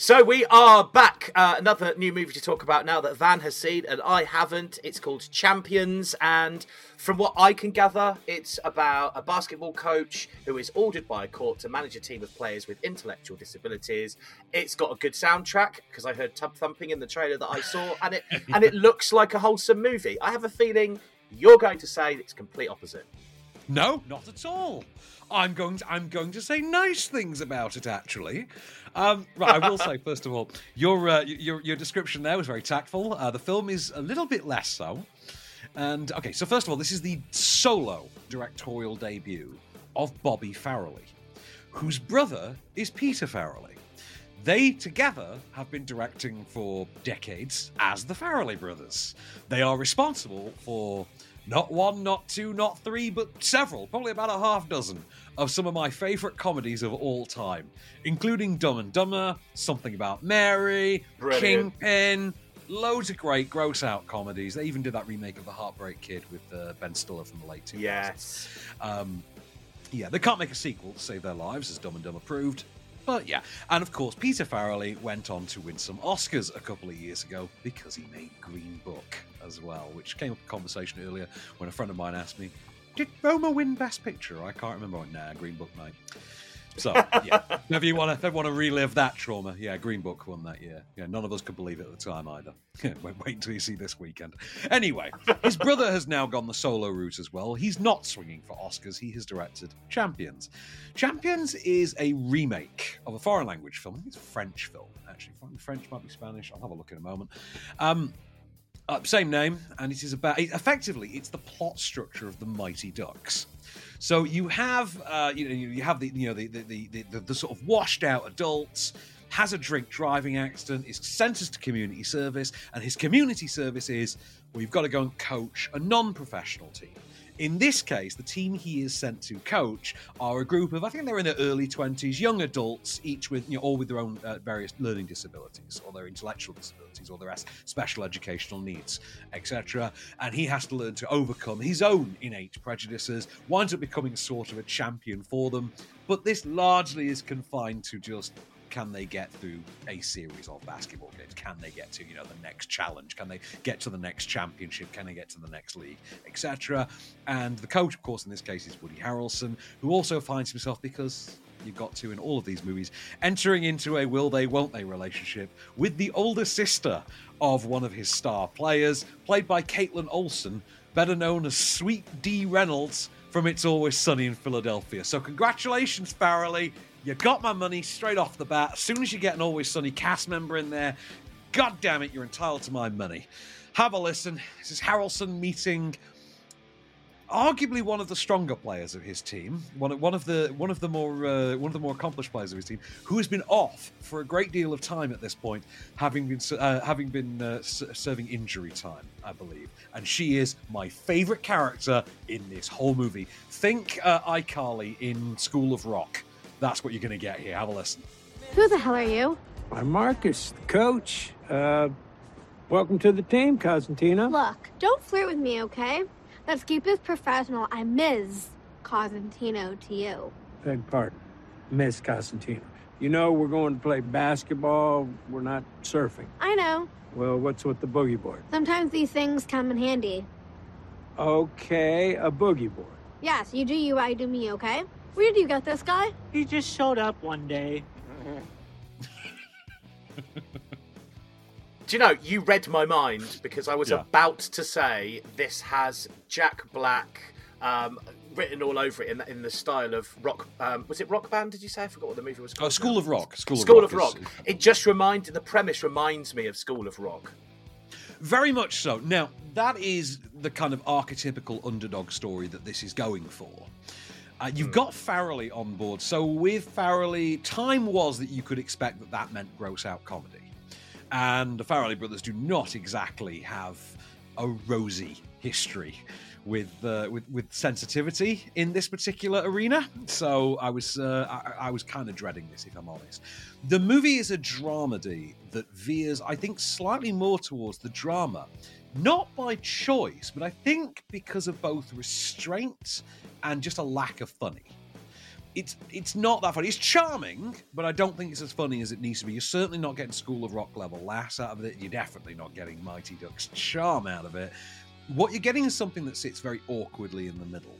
So 0.00 0.24
we 0.24 0.46
are 0.46 0.82
back. 0.82 1.30
Uh, 1.34 1.56
another 1.58 1.92
new 1.94 2.10
movie 2.10 2.32
to 2.32 2.40
talk 2.40 2.62
about 2.62 2.86
now 2.86 3.02
that 3.02 3.18
Van 3.18 3.40
has 3.40 3.54
seen 3.54 3.84
and 3.86 4.00
I 4.00 4.24
haven't. 4.24 4.78
It's 4.82 4.98
called 4.98 5.30
Champions, 5.30 6.14
and 6.22 6.64
from 6.96 7.18
what 7.18 7.34
I 7.36 7.52
can 7.52 7.70
gather, 7.70 8.16
it's 8.26 8.58
about 8.64 9.12
a 9.14 9.20
basketball 9.20 9.74
coach 9.74 10.30
who 10.46 10.56
is 10.56 10.72
ordered 10.74 11.06
by 11.06 11.24
a 11.24 11.28
court 11.28 11.58
to 11.58 11.68
manage 11.68 11.96
a 11.96 12.00
team 12.00 12.22
of 12.22 12.34
players 12.34 12.66
with 12.66 12.82
intellectual 12.82 13.36
disabilities. 13.36 14.16
It's 14.54 14.74
got 14.74 14.90
a 14.90 14.94
good 14.94 15.12
soundtrack 15.12 15.80
because 15.90 16.06
I 16.06 16.14
heard 16.14 16.34
tub 16.34 16.56
thumping 16.56 16.88
in 16.88 16.98
the 16.98 17.06
trailer 17.06 17.36
that 17.36 17.50
I 17.50 17.60
saw, 17.60 17.92
and 18.00 18.14
it 18.14 18.24
and 18.54 18.64
it 18.64 18.72
looks 18.86 19.12
like 19.12 19.34
a 19.34 19.38
wholesome 19.38 19.82
movie. 19.82 20.18
I 20.22 20.32
have 20.32 20.44
a 20.44 20.48
feeling 20.48 20.98
you're 21.30 21.58
going 21.58 21.76
to 21.76 21.86
say 21.86 22.14
it's 22.14 22.32
complete 22.32 22.68
opposite. 22.68 23.04
No, 23.70 24.02
not 24.08 24.26
at 24.26 24.44
all. 24.44 24.82
I'm 25.30 25.54
going 25.54 25.76
to 25.76 25.88
I'm 25.88 26.08
going 26.08 26.32
to 26.32 26.42
say 26.42 26.60
nice 26.60 27.06
things 27.06 27.40
about 27.40 27.76
it 27.76 27.86
actually. 27.86 28.48
Um, 28.96 29.28
right, 29.36 29.62
I 29.62 29.68
will 29.68 29.78
say 29.78 29.96
first 30.04 30.26
of 30.26 30.32
all, 30.32 30.50
your 30.74 31.08
uh, 31.08 31.20
your 31.20 31.60
your 31.62 31.76
description 31.76 32.24
there 32.24 32.36
was 32.36 32.48
very 32.48 32.62
tactful. 32.62 33.14
Uh, 33.14 33.30
the 33.30 33.38
film 33.38 33.70
is 33.70 33.92
a 33.94 34.02
little 34.02 34.26
bit 34.26 34.44
less 34.44 34.66
so. 34.66 35.06
And 35.76 36.10
okay, 36.12 36.32
so 36.32 36.46
first 36.46 36.66
of 36.66 36.72
all, 36.72 36.76
this 36.76 36.90
is 36.90 37.00
the 37.00 37.20
solo 37.30 38.08
directorial 38.28 38.96
debut 38.96 39.56
of 39.94 40.20
Bobby 40.24 40.52
Farrelly, 40.52 41.06
whose 41.70 41.96
brother 41.96 42.56
is 42.74 42.90
Peter 42.90 43.26
Farrelly. 43.26 43.76
They 44.42 44.72
together 44.72 45.38
have 45.52 45.70
been 45.70 45.84
directing 45.84 46.44
for 46.46 46.88
decades 47.04 47.70
as 47.78 48.04
the 48.04 48.14
Farrelly 48.14 48.58
brothers. 48.58 49.14
They 49.48 49.62
are 49.62 49.76
responsible 49.76 50.52
for 50.64 51.06
not 51.46 51.72
one, 51.72 52.02
not 52.02 52.28
two, 52.28 52.52
not 52.52 52.78
three, 52.80 53.10
but 53.10 53.28
several, 53.42 53.86
probably 53.86 54.12
about 54.12 54.30
a 54.30 54.38
half 54.38 54.68
dozen 54.68 55.04
of 55.38 55.50
some 55.50 55.66
of 55.66 55.74
my 55.74 55.90
favourite 55.90 56.36
comedies 56.36 56.82
of 56.82 56.92
all 56.92 57.26
time, 57.26 57.68
including 58.04 58.56
Dumb 58.56 58.78
and 58.78 58.92
Dumber, 58.92 59.36
Something 59.54 59.94
About 59.94 60.22
Mary, 60.22 61.04
Brilliant. 61.18 61.72
Kingpin, 61.80 62.34
loads 62.68 63.10
of 63.10 63.16
great 63.16 63.50
gross 63.50 63.82
out 63.82 64.06
comedies. 64.06 64.54
They 64.54 64.64
even 64.64 64.82
did 64.82 64.92
that 64.92 65.06
remake 65.06 65.38
of 65.38 65.44
The 65.44 65.52
Heartbreak 65.52 66.00
Kid 66.00 66.24
with 66.30 66.42
uh, 66.52 66.74
Ben 66.80 66.94
Stiller 66.94 67.24
from 67.24 67.40
the 67.40 67.46
late 67.46 67.64
2000s. 67.64 67.80
Yes. 67.80 68.48
Um, 68.80 69.22
yeah, 69.92 70.08
they 70.08 70.18
can't 70.18 70.38
make 70.38 70.50
a 70.52 70.54
sequel 70.54 70.92
to 70.92 70.98
save 70.98 71.22
their 71.22 71.34
lives, 71.34 71.70
as 71.70 71.78
Dumb 71.78 71.96
and 71.96 72.04
Dumber 72.04 72.20
proved. 72.20 72.64
But 73.06 73.28
yeah, 73.28 73.42
and 73.70 73.82
of 73.82 73.92
course, 73.92 74.14
Peter 74.14 74.44
Farrelly 74.44 75.00
went 75.00 75.30
on 75.30 75.46
to 75.46 75.60
win 75.60 75.78
some 75.78 75.98
Oscars 75.98 76.54
a 76.54 76.60
couple 76.60 76.88
of 76.88 76.94
years 76.94 77.24
ago 77.24 77.48
because 77.62 77.94
he 77.94 78.04
made 78.12 78.30
Green 78.40 78.80
Book 78.84 79.16
as 79.44 79.60
well, 79.60 79.88
which 79.94 80.16
came 80.16 80.32
up 80.32 80.38
in 80.42 80.48
conversation 80.48 81.02
earlier 81.04 81.26
when 81.58 81.68
a 81.68 81.72
friend 81.72 81.90
of 81.90 81.96
mine 81.96 82.14
asked 82.14 82.38
me, 82.38 82.50
"Did 82.96 83.08
Roma 83.22 83.50
win 83.50 83.74
Best 83.74 84.04
Picture?" 84.04 84.44
I 84.44 84.52
can't 84.52 84.74
remember. 84.80 85.04
Nah, 85.12 85.32
Green 85.34 85.54
Book, 85.54 85.70
mate. 85.76 85.94
So 86.76 86.92
yeah, 87.24 87.42
if 87.68 87.84
you 87.84 87.94
want 87.94 88.20
to, 88.20 88.30
want 88.30 88.46
to 88.46 88.52
relive 88.52 88.94
that 88.94 89.16
trauma, 89.16 89.54
yeah, 89.58 89.76
Green 89.76 90.00
Book 90.00 90.26
won 90.26 90.42
that 90.44 90.62
year. 90.62 90.84
Yeah, 90.96 91.06
none 91.06 91.24
of 91.24 91.32
us 91.32 91.40
could 91.40 91.56
believe 91.56 91.80
it 91.80 91.86
at 91.86 91.90
the 91.90 92.10
time 92.10 92.28
either. 92.28 92.54
wait, 93.02 93.36
until 93.36 93.52
you 93.52 93.60
see 93.60 93.74
this 93.74 93.98
weekend. 93.98 94.34
Anyway, 94.70 95.10
his 95.42 95.56
brother 95.56 95.90
has 95.90 96.06
now 96.06 96.26
gone 96.26 96.46
the 96.46 96.54
solo 96.54 96.88
route 96.88 97.18
as 97.18 97.32
well. 97.32 97.54
He's 97.54 97.80
not 97.80 98.06
swinging 98.06 98.42
for 98.46 98.56
Oscars. 98.56 98.98
He 98.98 99.10
has 99.12 99.26
directed 99.26 99.74
Champions. 99.88 100.50
Champions 100.94 101.54
is 101.56 101.94
a 101.98 102.12
remake 102.14 102.98
of 103.06 103.14
a 103.14 103.18
foreign 103.18 103.46
language 103.46 103.78
film. 103.78 103.96
I 103.96 103.98
think 103.98 104.08
it's 104.08 104.16
a 104.16 104.20
French 104.20 104.66
film 104.66 104.88
actually. 105.08 105.34
French 105.58 105.90
might 105.90 106.02
be 106.02 106.08
Spanish. 106.08 106.50
I'll 106.54 106.60
have 106.60 106.70
a 106.70 106.74
look 106.74 106.92
in 106.92 106.98
a 106.98 107.00
moment. 107.00 107.30
Um, 107.78 108.14
uh, 108.88 109.00
same 109.04 109.30
name, 109.30 109.58
and 109.78 109.92
it 109.92 110.02
is 110.02 110.12
about 110.12 110.38
effectively 110.38 111.10
it's 111.10 111.28
the 111.28 111.38
plot 111.38 111.78
structure 111.78 112.26
of 112.26 112.38
the 112.40 112.46
Mighty 112.46 112.90
Ducks. 112.90 113.46
So 114.00 114.24
you 114.24 114.48
have 114.48 115.00
uh, 115.06 115.32
you 115.36 115.46
know 115.46 115.54
you 115.54 115.82
have 115.82 116.00
the 116.00 116.08
you 116.08 116.28
know 116.28 116.34
the 116.34 116.46
the, 116.46 116.62
the, 116.62 117.02
the, 117.10 117.20
the 117.20 117.34
sort 117.34 117.52
of 117.52 117.66
washed 117.68 118.02
out 118.02 118.26
adults 118.26 118.94
has 119.28 119.52
a 119.52 119.58
drink 119.58 119.90
driving 119.90 120.38
accident 120.38 120.86
is 120.86 120.96
sentenced 120.96 121.52
to 121.52 121.58
community 121.60 122.02
service 122.02 122.50
and 122.72 122.82
his 122.82 122.96
community 122.96 123.46
service 123.46 123.90
is 123.90 124.16
well 124.52 124.62
you've 124.62 124.70
got 124.70 124.82
to 124.82 124.88
go 124.88 125.02
and 125.02 125.16
coach 125.18 125.70
a 125.74 125.78
non-professional 125.78 126.68
team 126.70 126.94
in 127.40 127.56
this 127.56 127.80
case, 127.80 128.14
the 128.14 128.22
team 128.22 128.52
he 128.52 128.82
is 128.82 128.94
sent 128.94 129.22
to 129.22 129.38
coach 129.40 129.94
are 130.20 130.40
a 130.40 130.44
group 130.44 130.74
of, 130.74 130.84
I 130.84 130.90
think 130.90 131.06
they're 131.06 131.18
in 131.18 131.24
their 131.24 131.34
early 131.38 131.66
20s, 131.66 132.20
young 132.20 132.42
adults, 132.42 133.00
each 133.02 133.30
with, 133.30 133.48
you 133.48 133.56
know, 133.56 133.62
all 133.62 133.78
with 133.78 133.88
their 133.88 133.98
own 133.98 134.18
uh, 134.22 134.38
various 134.44 134.74
learning 134.78 135.06
disabilities, 135.06 135.80
or 135.86 135.90
their 135.90 136.06
intellectual 136.06 136.54
disabilities, 136.54 137.08
or 137.08 137.16
their 137.16 137.34
special 137.64 138.04
educational 138.04 138.60
needs, 138.60 139.00
etc. 139.32 139.90
And 140.20 140.34
he 140.34 140.44
has 140.46 140.66
to 140.66 140.76
learn 140.76 140.94
to 140.96 141.08
overcome 141.08 141.60
his 141.60 141.80
own 141.80 142.14
innate 142.20 142.60
prejudices, 142.60 143.26
winds 143.48 143.72
up 143.72 143.80
becoming 143.80 144.16
sort 144.16 144.52
of 144.52 144.58
a 144.58 144.62
champion 144.64 145.22
for 145.22 145.48
them. 145.48 145.72
But 146.08 146.26
this 146.26 146.44
largely 146.44 147.08
is 147.08 147.22
confined 147.22 147.84
to 147.84 147.98
just 147.98 148.34
can 148.70 148.92
they 148.92 149.04
get 149.04 149.32
through 149.32 149.60
a 149.88 150.00
series 150.00 150.48
of 150.48 150.64
basketball 150.64 151.10
games? 151.18 151.34
Can 151.34 151.56
they 151.60 151.70
get 151.70 151.92
to 151.92 152.04
you 152.04 152.14
know 152.14 152.24
the 152.24 152.42
next 152.42 152.66
challenge? 152.66 153.16
Can 153.16 153.28
they 153.28 153.40
get 153.62 153.80
to 153.80 153.90
the 153.90 153.98
next 153.98 154.26
championship? 154.26 154.90
Can 154.92 155.06
they 155.06 155.14
get 155.14 155.28
to 155.30 155.40
the 155.40 155.48
next 155.48 155.76
league, 155.76 155.98
etc. 156.26 156.88
And 157.26 157.58
the 157.58 157.66
coach, 157.66 157.94
of 157.94 158.02
course, 158.02 158.24
in 158.24 158.30
this 158.30 158.40
case 158.40 158.66
is 158.66 158.80
Woody 158.80 158.96
Harrelson, 158.96 159.56
who 159.80 159.90
also 159.90 160.20
finds 160.20 160.50
himself 160.50 160.80
because 160.80 161.36
you've 161.64 161.76
got 161.76 161.94
to 161.94 162.10
in 162.12 162.18
all 162.18 162.38
of 162.38 162.44
these 162.44 162.64
movies 162.64 162.90
entering 163.20 163.64
into 163.64 163.98
a 163.98 164.06
will 164.06 164.30
they 164.30 164.46
won't 164.46 164.72
they 164.72 164.82
relationship 164.82 165.50
with 165.76 165.94
the 165.98 166.10
older 166.12 166.44
sister 166.44 167.02
of 167.40 167.66
one 167.66 167.84
of 167.84 167.92
his 167.92 168.08
star 168.08 168.48
players, 168.48 169.04
played 169.26 169.46
by 169.46 169.62
Kaitlin 169.62 170.08
Olson, 170.10 170.62
better 170.94 171.16
known 171.16 171.46
as 171.46 171.56
Sweet 171.56 172.04
Dee 172.22 172.44
Reynolds 172.44 173.10
from 173.30 173.46
It's 173.46 173.64
Always 173.64 173.96
Sunny 173.96 174.26
in 174.26 174.34
Philadelphia. 174.34 175.04
So 175.04 175.20
congratulations, 175.20 176.12
Farrelly. 176.12 176.72
You 177.04 177.14
got 177.14 177.42
my 177.42 177.52
money 177.52 177.82
straight 177.82 178.18
off 178.18 178.36
the 178.36 178.44
bat. 178.44 178.70
As 178.74 178.80
soon 178.80 179.02
as 179.02 179.12
you 179.12 179.18
get 179.18 179.34
an 179.34 179.42
Always 179.42 179.70
Sunny 179.70 179.90
cast 179.90 180.28
member 180.28 180.56
in 180.56 180.70
there, 180.70 180.96
god 181.52 181.80
damn 181.80 182.02
it, 182.02 182.12
you're 182.12 182.24
entitled 182.24 182.62
to 182.62 182.72
my 182.72 182.88
money. 182.88 183.26
Have 183.72 183.94
a 183.94 183.98
listen. 183.98 184.40
This 184.58 184.70
is 184.70 184.80
Harrelson 184.80 185.40
meeting 185.40 185.96
arguably 187.30 187.80
one 187.80 188.00
of 188.00 188.08
the 188.08 188.16
stronger 188.16 188.56
players 188.56 188.94
of 188.94 189.02
his 189.02 189.22
team, 189.22 189.62
one 189.78 189.92
of, 189.92 190.00
one 190.00 190.14
of 190.14 190.24
the 190.24 190.52
one 190.56 190.70
of 190.70 190.80
the 190.80 190.88
more 190.88 191.26
uh, 191.26 191.56
one 191.56 191.68
of 191.68 191.72
the 191.72 191.78
more 191.78 191.92
accomplished 191.92 192.32
players 192.32 192.52
of 192.52 192.56
his 192.56 192.64
team, 192.64 192.78
who 193.04 193.16
has 193.16 193.28
been 193.28 193.42
off 193.48 193.92
for 194.00 194.20
a 194.20 194.24
great 194.24 194.52
deal 194.52 194.72
of 194.72 194.80
time 194.80 195.12
at 195.12 195.20
this 195.20 195.34
point, 195.34 195.64
having 195.96 196.26
been 196.26 196.40
uh, 196.58 196.80
having 196.80 197.08
been 197.08 197.40
uh, 197.40 197.62
serving 197.62 198.28
injury 198.28 198.70
time, 198.70 199.06
I 199.24 199.32
believe. 199.32 199.68
And 199.94 200.06
she 200.06 200.38
is 200.38 200.56
my 200.70 200.88
favorite 200.88 201.42
character 201.42 202.04
in 202.28 202.44
this 202.50 202.68
whole 202.68 202.94
movie. 202.94 203.26
Think 203.50 203.98
uh, 204.02 204.20
iCarly 204.20 204.96
in 205.00 205.36
School 205.38 205.72
of 205.72 205.86
Rock. 205.86 206.22
That's 206.60 206.84
what 206.84 206.92
you're 206.92 207.00
going 207.00 207.10
to 207.10 207.18
get 207.18 207.40
here. 207.40 207.56
Have 207.56 207.68
a 207.68 207.72
listen. 207.72 208.02
Who 208.54 208.68
the 208.68 208.78
hell 208.78 208.94
are 208.94 209.02
you? 209.02 209.38
I'm 209.72 209.90
Marcus, 209.90 210.50
the 210.50 210.60
coach. 210.66 211.32
Uh, 211.48 211.88
welcome 212.68 212.98
to 212.98 213.12
the 213.12 213.22
team, 213.22 213.58
Cosentino. 213.58 214.30
Look, 214.30 214.68
don't 214.78 215.02
flirt 215.02 215.26
with 215.26 215.38
me, 215.38 215.62
okay? 215.62 216.02
Let's 216.46 216.62
keep 216.62 216.84
this 216.84 216.98
professional. 216.98 217.66
I'm 217.72 217.94
Ms. 217.94 218.48
Cosentino 218.82 219.78
to 219.88 219.94
you. 219.94 220.32
Beg 220.62 220.86
pardon, 220.88 221.18
Miss 221.70 222.00
Cosentino. 222.00 222.60
You 222.98 223.08
know 223.08 223.32
we're 223.32 223.48
going 223.48 223.76
to 223.76 223.80
play 223.80 224.00
basketball. 224.00 225.08
We're 225.30 225.40
not 225.40 225.64
surfing. 225.82 226.26
I 226.40 226.54
know. 226.56 226.88
Well, 227.14 227.38
what's 227.38 227.64
with 227.64 227.80
the 227.80 227.86
boogie 227.86 228.20
board? 228.20 228.42
Sometimes 228.50 228.90
these 228.90 229.10
things 229.10 229.46
come 229.46 229.70
in 229.70 229.78
handy. 229.78 230.26
Okay, 231.18 232.16
a 232.16 232.30
boogie 232.30 232.74
board. 232.74 232.86
Yes, 233.22 233.54
you 233.54 233.64
do 233.64 233.74
you, 233.74 233.98
I 233.98 234.12
do 234.12 234.26
me, 234.26 234.52
okay? 234.52 234.84
Where 235.14 235.32
did 235.32 235.40
you 235.40 235.48
get 235.48 235.64
this 235.64 235.82
guy? 235.82 236.12
He 236.32 236.44
just 236.44 236.68
showed 236.74 236.98
up 236.98 237.20
one 237.22 237.46
day. 237.48 237.82
Do 241.86 241.96
you 241.96 241.98
know, 241.98 242.14
you 242.22 242.40
read 242.42 242.68
my 242.68 242.84
mind 242.86 243.40
because 243.42 243.66
I 243.66 243.74
was 243.74 243.90
Yeah. 243.90 244.00
about 244.00 244.38
to 244.38 244.62
say 244.62 245.22
this 245.36 245.60
has 245.60 246.06
Jack 246.28 246.62
Black 246.72 247.20
um, 247.60 247.98
written 248.36 248.62
all 248.62 248.78
over 248.78 249.02
it 249.02 249.08
in, 249.10 249.20
in 249.28 249.42
the 249.42 249.50
style 249.50 249.92
of 249.94 250.08
rock. 250.22 250.46
Um, 250.60 250.84
was 250.86 251.00
it 251.00 251.10
Rock 251.10 251.28
Band? 251.30 251.50
Did 251.50 251.62
you 251.64 251.68
say? 251.68 251.82
I 251.84 251.88
forgot 251.88 252.06
what 252.10 252.16
the 252.16 252.22
movie 252.22 252.40
was 252.40 252.52
Oh, 252.58 252.60
called. 252.60 252.72
School 252.72 252.92
now. 252.92 252.98
of 253.00 253.08
Rock. 253.08 253.36
School, 253.36 253.56
School 253.56 253.78
of 253.78 253.84
of 253.86 253.92
Rock. 253.92 254.14
Rock. 254.14 254.22
is- 254.22 254.28
It 254.46 254.60
just 254.60 254.86
reminded 254.86 255.34
the 255.34 255.40
premise 255.40 255.82
reminds 255.82 256.32
me 256.32 256.46
of 256.46 256.56
School 256.56 256.86
of 256.86 256.96
Rock. 257.00 257.32
Very 258.20 258.52
much 258.52 258.80
so. 258.82 258.98
Now, 258.98 259.30
that 259.54 259.76
is 259.78 260.18
the 260.42 260.50
kind 260.50 260.72
of 260.72 260.84
archetypical 260.84 261.64
underdog 261.66 262.12
story 262.12 262.46
that 262.48 262.64
this 262.64 262.82
is 262.84 262.92
going 262.92 263.24
for. 263.24 263.66
Uh, 264.40 264.50
you've 264.54 264.72
got 264.72 264.92
Farrelly 264.92 265.54
on 265.54 265.74
board. 265.74 266.00
So, 266.00 266.24
with 266.24 266.74
Farrelly, 266.74 267.40
time 267.42 267.84
was 267.84 268.18
that 268.18 268.30
you 268.30 268.40
could 268.42 268.58
expect 268.58 268.98
that 269.00 269.10
that 269.10 269.32
meant 269.34 269.48
gross 269.58 269.84
out 269.84 270.02
comedy. 270.06 270.38
And 271.12 271.58
the 271.58 271.64
Farrelly 271.64 271.98
brothers 271.98 272.22
do 272.22 272.32
not 272.32 272.74
exactly 272.74 273.40
have 273.40 273.78
a 274.38 274.48
rosy 274.66 275.20
history 275.40 275.94
with 276.46 276.70
uh, 276.82 277.08
with 277.10 277.28
with 277.30 277.52
sensitivity 277.52 278.46
in 278.54 278.72
this 278.72 278.88
particular 278.88 279.42
arena. 279.44 279.86
So 280.06 280.56
I 280.56 280.70
was 280.70 280.98
uh, 280.98 281.26
I, 281.28 281.66
I 281.66 281.70
was 281.70 281.82
kind 281.82 282.08
of 282.08 282.14
dreading 282.14 282.48
this, 282.50 282.64
if 282.64 282.76
I'm 282.76 282.88
honest. 282.88 283.22
The 283.68 283.78
movie 283.78 284.16
is 284.16 284.30
a 284.30 284.38
dramedy 284.38 285.34
that 285.50 285.70
veers, 285.74 286.22
I 286.22 286.34
think, 286.34 286.60
slightly 286.60 287.12
more 287.12 287.38
towards 287.38 287.76
the 287.76 287.90
drama, 287.90 288.46
not 288.94 289.34
by 289.36 289.56
choice, 289.56 290.30
but 290.34 290.42
I 290.42 290.50
think 290.50 291.02
because 291.10 291.48
of 291.48 291.60
both 291.62 291.92
restraint 291.94 293.02
and 293.42 293.62
just 293.62 293.78
a 293.78 293.82
lack 293.82 294.20
of 294.20 294.30
funny. 294.30 294.64
it's 295.54 295.76
it's 295.90 296.14
not 296.14 296.42
that 296.42 296.54
funny. 296.54 296.68
It's 296.68 296.76
charming, 296.76 297.56
but 297.74 297.84
I 297.84 297.92
don't 297.92 298.16
think 298.16 298.30
it's 298.32 298.42
as 298.42 298.52
funny 298.52 298.82
as 298.82 298.92
it 298.92 299.00
needs 299.00 299.20
to 299.20 299.26
be. 299.26 299.32
You're 299.32 299.40
certainly 299.40 299.78
not 299.78 299.96
getting 299.96 300.12
School 300.12 300.44
of 300.44 300.54
Rock 300.54 300.76
level 300.76 300.98
laughs 301.00 301.40
out 301.40 301.50
of 301.50 301.64
it. 301.64 301.76
You're 301.80 301.90
definitely 301.90 302.34
not 302.34 302.54
getting 302.54 302.82
Mighty 302.84 303.14
Ducks 303.16 303.48
charm 303.54 304.06
out 304.06 304.24
of 304.24 304.34
it. 304.36 304.52
What 305.08 305.32
you're 305.32 305.40
getting 305.40 305.64
is 305.64 305.74
something 305.74 306.04
that 306.04 306.16
sits 306.16 306.38
very 306.40 306.60
awkwardly 306.68 307.26
in 307.26 307.38
the 307.38 307.46
middle. 307.46 307.76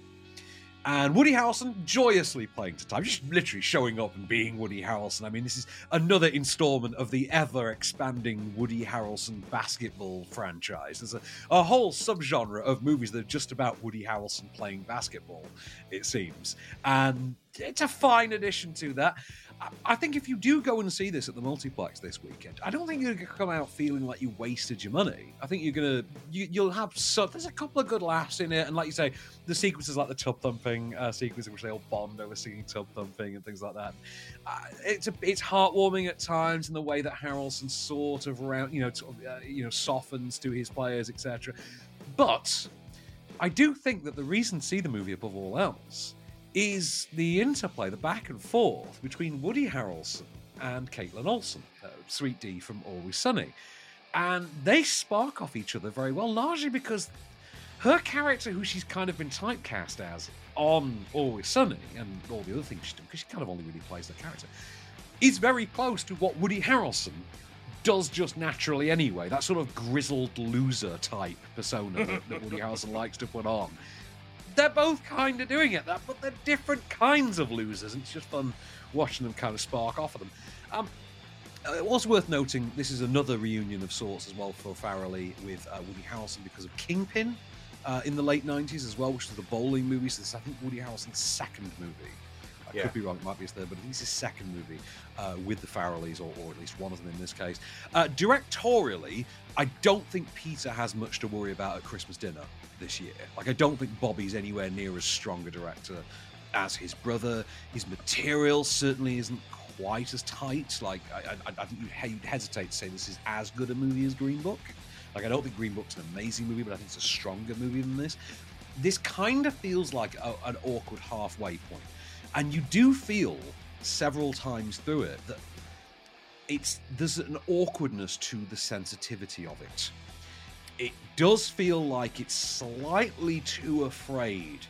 And 0.86 1.14
Woody 1.14 1.32
Harrelson 1.32 1.84
joyously 1.84 2.46
playing 2.46 2.76
to 2.76 2.86
time, 2.86 3.04
just 3.04 3.22
literally 3.28 3.60
showing 3.60 4.00
up 4.00 4.16
and 4.16 4.26
being 4.26 4.58
Woody 4.58 4.82
Harrelson. 4.82 5.24
I 5.24 5.28
mean, 5.28 5.44
this 5.44 5.58
is 5.58 5.66
another 5.92 6.28
installment 6.28 6.94
of 6.94 7.10
the 7.10 7.30
ever 7.30 7.70
expanding 7.70 8.54
Woody 8.56 8.84
Harrelson 8.84 9.42
basketball 9.50 10.24
franchise. 10.30 11.00
There's 11.00 11.14
a, 11.14 11.20
a 11.50 11.62
whole 11.62 11.92
subgenre 11.92 12.62
of 12.62 12.82
movies 12.82 13.10
that 13.12 13.18
are 13.18 13.22
just 13.24 13.52
about 13.52 13.82
Woody 13.82 14.04
Harrelson 14.04 14.50
playing 14.54 14.82
basketball, 14.82 15.44
it 15.90 16.06
seems. 16.06 16.56
And 16.84 17.34
it's 17.58 17.82
a 17.82 17.88
fine 17.88 18.32
addition 18.32 18.72
to 18.74 18.94
that. 18.94 19.16
I 19.84 19.94
think 19.94 20.16
if 20.16 20.28
you 20.28 20.36
do 20.36 20.62
go 20.62 20.80
and 20.80 20.90
see 20.90 21.10
this 21.10 21.28
at 21.28 21.34
the 21.34 21.40
multiplex 21.40 22.00
this 22.00 22.22
weekend, 22.22 22.60
I 22.62 22.70
don't 22.70 22.86
think 22.86 23.02
you're 23.02 23.12
going 23.12 23.26
to 23.26 23.32
come 23.32 23.50
out 23.50 23.68
feeling 23.68 24.06
like 24.06 24.22
you 24.22 24.32
wasted 24.38 24.82
your 24.82 24.92
money. 24.92 25.34
I 25.42 25.46
think 25.46 25.62
you're 25.62 25.72
going 25.72 26.02
to 26.02 26.04
you, 26.30 26.48
you'll 26.50 26.70
have 26.70 26.96
so 26.96 27.26
there's 27.26 27.46
a 27.46 27.52
couple 27.52 27.80
of 27.80 27.86
good 27.86 28.00
laughs 28.00 28.40
in 28.40 28.52
it, 28.52 28.66
and 28.66 28.74
like 28.74 28.86
you 28.86 28.92
say, 28.92 29.12
the 29.46 29.54
sequences 29.54 29.96
like 29.96 30.08
the 30.08 30.14
tub 30.14 30.40
thumping 30.40 30.94
uh, 30.96 31.12
sequence 31.12 31.46
in 31.46 31.52
which 31.52 31.62
they 31.62 31.70
all 31.70 31.82
bond 31.90 32.20
over 32.20 32.34
singing 32.34 32.64
tub 32.64 32.86
thumping 32.94 33.36
and 33.36 33.44
things 33.44 33.60
like 33.60 33.74
that. 33.74 33.94
Uh, 34.46 34.60
it's 34.84 35.08
a, 35.08 35.12
it's 35.20 35.42
heartwarming 35.42 36.08
at 36.08 36.18
times 36.18 36.68
in 36.68 36.74
the 36.74 36.82
way 36.82 37.02
that 37.02 37.12
Harrelson 37.12 37.70
sort 37.70 38.26
of 38.26 38.40
around 38.42 38.72
you 38.72 38.80
know 38.80 38.90
uh, 39.28 39.40
you 39.44 39.62
know 39.62 39.70
softens 39.70 40.38
to 40.38 40.50
his 40.50 40.70
players, 40.70 41.10
etc. 41.10 41.52
But 42.16 42.66
I 43.38 43.48
do 43.48 43.74
think 43.74 44.04
that 44.04 44.16
the 44.16 44.24
reason 44.24 44.60
to 44.60 44.66
see 44.66 44.80
the 44.80 44.88
movie 44.88 45.12
above 45.12 45.36
all 45.36 45.58
else 45.58 46.14
is 46.54 47.06
the 47.12 47.40
interplay, 47.40 47.90
the 47.90 47.96
back 47.96 48.30
and 48.30 48.40
forth 48.40 49.00
between 49.02 49.40
Woody 49.40 49.68
Harrelson 49.68 50.24
and 50.60 50.90
Kaitlin 50.90 51.26
Olson, 51.26 51.62
uh, 51.84 51.88
Sweet 52.08 52.40
Dee 52.40 52.60
from 52.60 52.82
Always 52.86 53.16
Sunny. 53.16 53.52
And 54.14 54.48
they 54.64 54.82
spark 54.82 55.40
off 55.40 55.54
each 55.56 55.76
other 55.76 55.90
very 55.90 56.12
well, 56.12 56.32
largely 56.32 56.68
because 56.68 57.08
her 57.78 57.98
character, 57.98 58.50
who 58.50 58.64
she's 58.64 58.84
kind 58.84 59.08
of 59.08 59.16
been 59.16 59.30
typecast 59.30 60.00
as 60.00 60.30
on 60.56 61.04
Always 61.12 61.46
Sunny 61.46 61.78
and 61.96 62.08
all 62.30 62.42
the 62.42 62.52
other 62.52 62.62
things 62.62 62.84
she's 62.84 62.94
done, 62.94 63.06
because 63.06 63.20
she 63.20 63.26
kind 63.26 63.42
of 63.42 63.48
only 63.48 63.64
really 63.64 63.80
plays 63.88 64.08
that 64.08 64.18
character, 64.18 64.46
is 65.20 65.38
very 65.38 65.66
close 65.66 66.02
to 66.04 66.14
what 66.16 66.36
Woody 66.38 66.60
Harrelson 66.60 67.12
does 67.82 68.08
just 68.08 68.36
naturally 68.36 68.90
anyway. 68.90 69.28
That 69.28 69.42
sort 69.42 69.58
of 69.58 69.74
grizzled 69.74 70.36
loser 70.36 70.98
type 70.98 71.36
persona 71.56 72.04
that, 72.04 72.28
that 72.28 72.42
Woody 72.42 72.58
Harrelson 72.58 72.92
likes 72.92 73.16
to 73.18 73.26
put 73.26 73.46
on 73.46 73.70
they're 74.60 74.68
both 74.68 75.02
kind 75.04 75.40
of 75.40 75.48
doing 75.48 75.72
it, 75.72 75.86
that, 75.86 76.02
but 76.06 76.20
they're 76.20 76.34
different 76.44 76.86
kinds 76.90 77.38
of 77.38 77.50
losers, 77.50 77.94
and 77.94 78.02
it's 78.02 78.12
just 78.12 78.26
fun 78.26 78.52
watching 78.92 79.24
them 79.24 79.32
kind 79.32 79.54
of 79.54 79.60
spark 79.60 79.98
off 79.98 80.14
of 80.14 80.20
them. 80.20 80.30
Um, 80.70 80.88
uh, 81.66 81.72
it 81.72 81.84
was 81.84 82.06
worth 82.06 82.28
noting 82.28 82.70
this 82.76 82.90
is 82.90 83.00
another 83.00 83.38
reunion 83.38 83.82
of 83.82 83.90
sorts 83.90 84.28
as 84.28 84.34
well 84.34 84.52
for 84.52 84.74
Farrelly 84.74 85.32
with 85.46 85.66
uh, 85.72 85.78
Woody 85.88 86.04
Harrelson 86.06 86.44
because 86.44 86.66
of 86.66 86.76
Kingpin 86.76 87.36
uh, 87.86 88.02
in 88.04 88.16
the 88.16 88.22
late 88.22 88.46
90s 88.46 88.86
as 88.86 88.98
well, 88.98 89.12
which 89.12 89.28
was 89.28 89.36
the 89.36 89.42
bowling 89.44 89.84
movie. 89.84 90.10
So 90.10 90.20
this 90.20 90.28
is, 90.28 90.34
I 90.34 90.40
think, 90.40 90.58
Woody 90.62 90.76
Harrelson's 90.76 91.18
second 91.18 91.70
movie. 91.78 92.12
I 92.68 92.76
yeah. 92.76 92.82
could 92.82 92.92
be 92.92 93.00
wrong, 93.00 93.16
it 93.16 93.24
might 93.24 93.38
be 93.38 93.44
his 93.44 93.52
third, 93.52 93.70
but 93.70 93.78
I 93.78 93.80
think 93.80 93.90
it's 93.90 94.00
his 94.00 94.10
second 94.10 94.54
movie 94.54 94.78
uh, 95.18 95.36
with 95.46 95.62
the 95.62 95.66
Farrellys, 95.66 96.20
or, 96.20 96.30
or, 96.44 96.50
at 96.50 96.60
least 96.60 96.78
one 96.78 96.92
of 96.92 96.98
them 96.98 97.12
in 97.12 97.18
this 97.18 97.32
case. 97.32 97.60
Uh, 97.94 98.08
directorially, 98.08 99.24
I 99.56 99.64
don't 99.80 100.04
think 100.06 100.32
Peter 100.34 100.70
has 100.70 100.94
much 100.94 101.18
to 101.20 101.28
worry 101.28 101.52
about 101.52 101.78
at 101.78 101.82
Christmas 101.82 102.18
dinner 102.18 102.42
this 102.80 103.00
year. 103.00 103.12
Like, 103.36 103.48
I 103.48 103.52
don't 103.52 103.78
think 103.78 103.98
Bobby's 104.00 104.34
anywhere 104.34 104.70
near 104.70 104.96
as 104.96 105.04
strong 105.04 105.46
a 105.46 105.50
director 105.50 105.96
as 106.54 106.74
his 106.74 106.94
brother. 106.94 107.44
His 107.72 107.86
material 107.86 108.64
certainly 108.64 109.18
isn't 109.18 109.40
quite 109.76 110.12
as 110.12 110.22
tight. 110.22 110.78
Like, 110.82 111.02
I, 111.14 111.34
I, 111.46 111.62
I 111.62 111.64
think 111.66 111.80
you'd 112.08 112.24
hesitate 112.24 112.72
to 112.72 112.76
say 112.76 112.88
this 112.88 113.08
is 113.08 113.18
as 113.26 113.50
good 113.50 113.70
a 113.70 113.74
movie 113.74 114.04
as 114.06 114.14
Green 114.14 114.42
Book. 114.42 114.60
Like, 115.14 115.24
I 115.24 115.28
don't 115.28 115.42
think 115.42 115.56
Green 115.56 115.74
Book's 115.74 115.96
an 115.96 116.04
amazing 116.12 116.46
movie, 116.46 116.62
but 116.62 116.72
I 116.72 116.76
think 116.76 116.86
it's 116.86 116.96
a 116.96 117.00
stronger 117.00 117.54
movie 117.56 117.82
than 117.82 117.96
this. 117.96 118.16
This 118.80 118.98
kind 118.98 119.46
of 119.46 119.54
feels 119.54 119.92
like 119.92 120.14
a, 120.16 120.34
an 120.46 120.56
awkward 120.64 121.00
halfway 121.00 121.56
point 121.56 121.82
and 122.34 122.54
you 122.54 122.60
do 122.70 122.94
feel 122.94 123.36
several 123.82 124.32
times 124.32 124.78
through 124.78 125.02
it 125.02 125.26
that 125.26 125.38
it's 126.48 126.80
there's 126.96 127.18
an 127.18 127.38
awkwardness 127.48 128.16
to 128.18 128.38
the 128.50 128.56
sensitivity 128.56 129.46
of 129.46 129.60
it. 129.62 129.90
It 130.80 130.92
does 131.14 131.48
feel 131.48 131.84
like 131.84 132.20
it's 132.20 132.34
slightly 132.34 133.40
too 133.40 133.84
afraid 133.84 134.60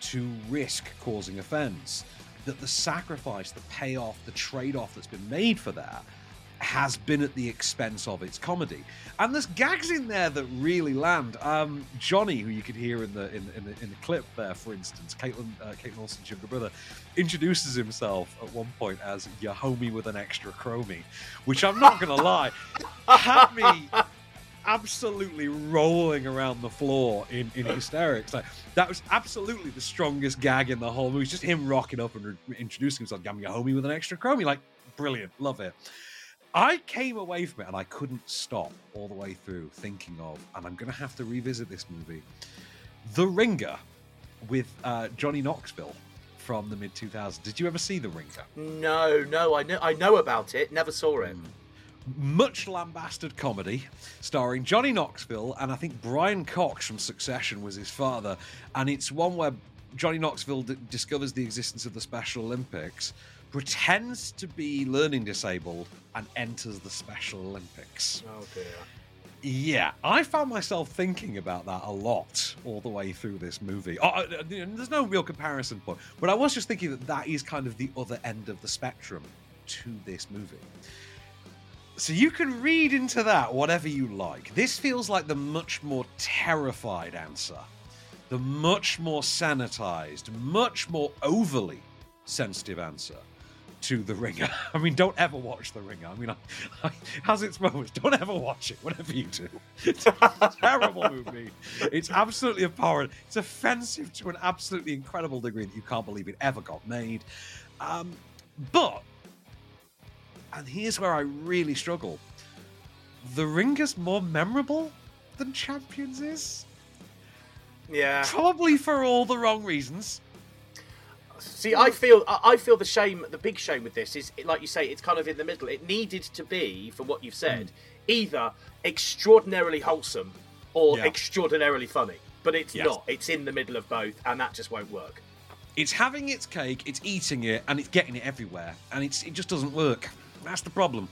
to 0.00 0.28
risk 0.48 0.84
causing 1.00 1.40
offense. 1.40 2.04
That 2.44 2.60
the 2.60 2.68
sacrifice, 2.68 3.50
the 3.50 3.60
payoff, 3.62 4.16
the 4.24 4.30
trade 4.30 4.76
off 4.76 4.94
that's 4.94 5.08
been 5.08 5.28
made 5.28 5.58
for 5.58 5.72
that 5.72 6.04
has 6.58 6.96
been 6.96 7.20
at 7.20 7.34
the 7.34 7.48
expense 7.48 8.06
of 8.06 8.22
its 8.22 8.38
comedy. 8.38 8.84
And 9.18 9.34
there's 9.34 9.46
gags 9.46 9.90
in 9.90 10.06
there 10.08 10.30
that 10.30 10.44
really 10.58 10.94
land. 10.94 11.36
Um, 11.42 11.84
Johnny, 11.98 12.36
who 12.36 12.50
you 12.50 12.62
could 12.62 12.76
hear 12.76 13.02
in 13.02 13.12
the 13.12 13.28
in, 13.34 13.50
in 13.56 13.64
the 13.64 13.74
in 13.82 13.90
the 13.90 13.96
clip 14.02 14.24
there, 14.36 14.54
for 14.54 14.72
instance, 14.72 15.14
Kaitlin 15.20 15.48
uh, 15.60 15.72
Kaitlin 15.72 15.98
Olson's 15.98 16.30
younger 16.30 16.46
brother, 16.46 16.70
introduces 17.16 17.74
himself 17.74 18.34
at 18.40 18.52
one 18.54 18.72
point 18.78 19.00
as 19.04 19.28
your 19.40 19.54
homie 19.54 19.92
with 19.92 20.06
an 20.06 20.16
extra 20.16 20.52
chromie, 20.52 21.02
which 21.44 21.64
I'm 21.64 21.80
not 21.80 22.00
gonna 22.00 22.14
lie, 22.14 22.52
had 23.08 23.52
me 23.54 23.90
absolutely 24.66 25.48
rolling 25.48 26.26
around 26.26 26.60
the 26.60 26.70
floor 26.70 27.26
in, 27.30 27.50
in 27.54 27.66
hysterics. 27.66 28.34
Like 28.34 28.44
that 28.74 28.88
was 28.88 29.02
absolutely 29.10 29.70
the 29.70 29.80
strongest 29.80 30.40
gag 30.40 30.70
in 30.70 30.80
the 30.80 30.90
whole 30.90 31.10
movie. 31.10 31.22
It's 31.22 31.30
just 31.30 31.42
him 31.42 31.66
rocking 31.66 32.00
up 32.00 32.14
and 32.14 32.24
re- 32.48 32.56
introducing 32.58 33.06
himself, 33.06 33.22
"I'm 33.26 33.40
homie 33.40 33.74
with 33.74 33.84
an 33.84 33.90
extra 33.90 34.16
chromie." 34.16 34.44
Like 34.44 34.60
brilliant, 34.96 35.32
love 35.38 35.60
it. 35.60 35.74
I 36.54 36.78
came 36.86 37.18
away 37.18 37.44
from 37.44 37.64
it 37.64 37.66
and 37.68 37.76
I 37.76 37.84
couldn't 37.84 38.22
stop 38.28 38.72
all 38.94 39.08
the 39.08 39.14
way 39.14 39.34
through 39.34 39.68
thinking 39.74 40.16
of, 40.20 40.38
and 40.54 40.66
I'm 40.66 40.74
going 40.74 40.90
to 40.90 40.96
have 40.98 41.14
to 41.16 41.24
revisit 41.24 41.68
this 41.68 41.84
movie, 41.90 42.22
The 43.14 43.26
Ringer 43.26 43.76
with 44.48 44.66
uh, 44.82 45.08
Johnny 45.18 45.42
Knoxville 45.42 45.94
from 46.38 46.70
the 46.70 46.76
mid 46.76 46.94
2000s. 46.94 47.42
Did 47.42 47.60
you 47.60 47.66
ever 47.66 47.76
see 47.76 47.98
The 47.98 48.08
Ringer? 48.08 48.44
No, 48.56 49.22
no, 49.28 49.54
I 49.54 49.64
know, 49.64 49.78
I 49.82 49.92
know 49.94 50.16
about 50.16 50.54
it, 50.54 50.72
never 50.72 50.92
saw 50.92 51.20
it. 51.20 51.36
Mm. 51.36 51.44
Much 52.16 52.68
lambasted 52.68 53.36
comedy 53.36 53.84
starring 54.20 54.62
Johnny 54.62 54.92
Knoxville 54.92 55.56
and 55.60 55.72
I 55.72 55.76
think 55.76 56.00
Brian 56.02 56.44
Cox 56.44 56.86
from 56.86 56.98
Succession 56.98 57.62
was 57.62 57.74
his 57.74 57.90
father. 57.90 58.36
And 58.74 58.88
it's 58.88 59.10
one 59.10 59.36
where 59.36 59.52
Johnny 59.96 60.18
Knoxville 60.18 60.62
d- 60.62 60.76
discovers 60.90 61.32
the 61.32 61.42
existence 61.42 61.84
of 61.84 61.94
the 61.94 62.00
Special 62.00 62.44
Olympics 62.44 63.12
pretends 63.50 64.32
to 64.32 64.46
be 64.46 64.84
learning 64.84 65.24
disabled 65.24 65.88
and 66.14 66.26
enters 66.36 66.78
the 66.78 66.90
Special 66.90 67.40
Olympics. 67.40 68.22
Oh 68.28 68.46
dear. 68.54 68.64
Yeah, 69.42 69.92
I 70.02 70.22
found 70.22 70.50
myself 70.50 70.88
thinking 70.88 71.38
about 71.38 71.66
that 71.66 71.82
a 71.84 71.92
lot 71.92 72.54
all 72.64 72.80
the 72.80 72.88
way 72.88 73.12
through 73.12 73.38
this 73.38 73.62
movie. 73.62 73.98
Oh, 74.00 74.08
uh, 74.08 74.42
there's 74.48 74.90
no 74.90 75.04
real 75.06 75.22
comparison 75.22 75.80
point, 75.80 75.98
but 76.20 76.30
I 76.30 76.34
was 76.34 76.54
just 76.54 76.68
thinking 76.68 76.90
that 76.90 77.06
that 77.06 77.28
is 77.28 77.42
kind 77.42 77.66
of 77.66 77.76
the 77.76 77.90
other 77.96 78.18
end 78.24 78.48
of 78.48 78.60
the 78.62 78.68
spectrum 78.68 79.22
to 79.66 79.94
this 80.04 80.28
movie. 80.30 80.56
So 81.98 82.12
you 82.12 82.30
can 82.30 82.60
read 82.60 82.92
into 82.92 83.22
that 83.22 83.54
whatever 83.54 83.88
you 83.88 84.06
like. 84.08 84.54
This 84.54 84.78
feels 84.78 85.08
like 85.08 85.26
the 85.26 85.34
much 85.34 85.82
more 85.82 86.04
terrified 86.18 87.14
answer, 87.14 87.58
the 88.28 88.38
much 88.38 88.98
more 88.98 89.22
sanitized, 89.22 90.30
much 90.42 90.90
more 90.90 91.10
overly 91.22 91.80
sensitive 92.26 92.78
answer 92.78 93.16
to 93.82 94.02
The 94.02 94.14
Ringer. 94.14 94.50
I 94.74 94.78
mean, 94.78 94.94
don't 94.94 95.16
ever 95.16 95.38
watch 95.38 95.72
The 95.72 95.80
Ringer. 95.80 96.08
I 96.08 96.14
mean, 96.16 96.28
I, 96.28 96.36
I, 96.84 96.90
has 97.22 97.42
its 97.42 97.60
moments. 97.60 97.92
Don't 97.92 98.20
ever 98.20 98.34
watch 98.34 98.70
it, 98.70 98.78
whatever 98.82 99.12
you 99.12 99.24
do. 99.24 99.48
It's 99.84 100.06
a 100.06 100.52
terrible 100.60 101.08
movie. 101.08 101.50
It's 101.80 102.10
absolutely 102.10 102.64
abhorrent. 102.64 103.10
It's 103.26 103.36
offensive 103.36 104.12
to 104.14 104.28
an 104.28 104.36
absolutely 104.42 104.92
incredible 104.92 105.40
degree 105.40 105.64
that 105.64 105.74
you 105.74 105.82
can't 105.82 106.04
believe 106.04 106.28
it 106.28 106.36
ever 106.42 106.60
got 106.60 106.86
made. 106.86 107.24
Um, 107.80 108.12
but, 108.72 109.02
and 110.56 110.66
here's 110.66 110.98
where 110.98 111.12
I 111.12 111.20
really 111.20 111.74
struggle 111.74 112.18
The 113.34 113.46
ring 113.46 113.76
is 113.78 113.96
more 113.98 114.22
memorable 114.22 114.90
than 115.36 115.52
Champions 115.52 116.20
is. 116.20 116.64
Yeah. 117.90 118.24
Probably 118.26 118.76
for 118.76 119.04
all 119.04 119.24
the 119.24 119.36
wrong 119.36 119.62
reasons. 119.62 120.20
See, 121.38 121.74
I 121.74 121.90
feel 121.90 122.24
I 122.26 122.56
feel 122.56 122.76
the 122.76 122.86
shame, 122.86 123.26
the 123.30 123.38
big 123.38 123.58
shame 123.58 123.84
with 123.84 123.94
this 123.94 124.16
is, 124.16 124.32
like 124.44 124.62
you 124.62 124.66
say, 124.66 124.86
it's 124.86 125.02
kind 125.02 125.18
of 125.18 125.28
in 125.28 125.36
the 125.36 125.44
middle. 125.44 125.68
It 125.68 125.86
needed 125.86 126.22
to 126.22 126.44
be, 126.44 126.90
from 126.90 127.06
what 127.06 127.22
you've 127.22 127.34
said, 127.34 127.66
mm. 127.66 127.70
either 128.08 128.52
extraordinarily 128.84 129.80
wholesome 129.80 130.32
or 130.72 130.96
yeah. 130.96 131.04
extraordinarily 131.04 131.86
funny, 131.86 132.16
but 132.42 132.54
it's 132.54 132.74
yes. 132.74 132.86
not. 132.86 133.02
It's 133.06 133.28
in 133.28 133.44
the 133.44 133.52
middle 133.52 133.76
of 133.76 133.86
both, 133.88 134.14
and 134.24 134.40
that 134.40 134.54
just 134.54 134.70
won't 134.70 134.90
work. 134.90 135.22
It's 135.76 135.92
having 135.92 136.30
its 136.30 136.46
cake, 136.46 136.82
it's 136.86 137.00
eating 137.04 137.44
it, 137.44 137.62
and 137.68 137.78
it's 137.78 137.88
getting 137.88 138.16
it 138.16 138.24
everywhere, 138.24 138.74
and 138.92 139.04
it's 139.04 139.22
it 139.22 139.34
just 139.34 139.50
doesn't 139.50 139.72
work. 139.72 140.08
That's 140.46 140.62
the 140.62 140.70
problem. 140.70 141.08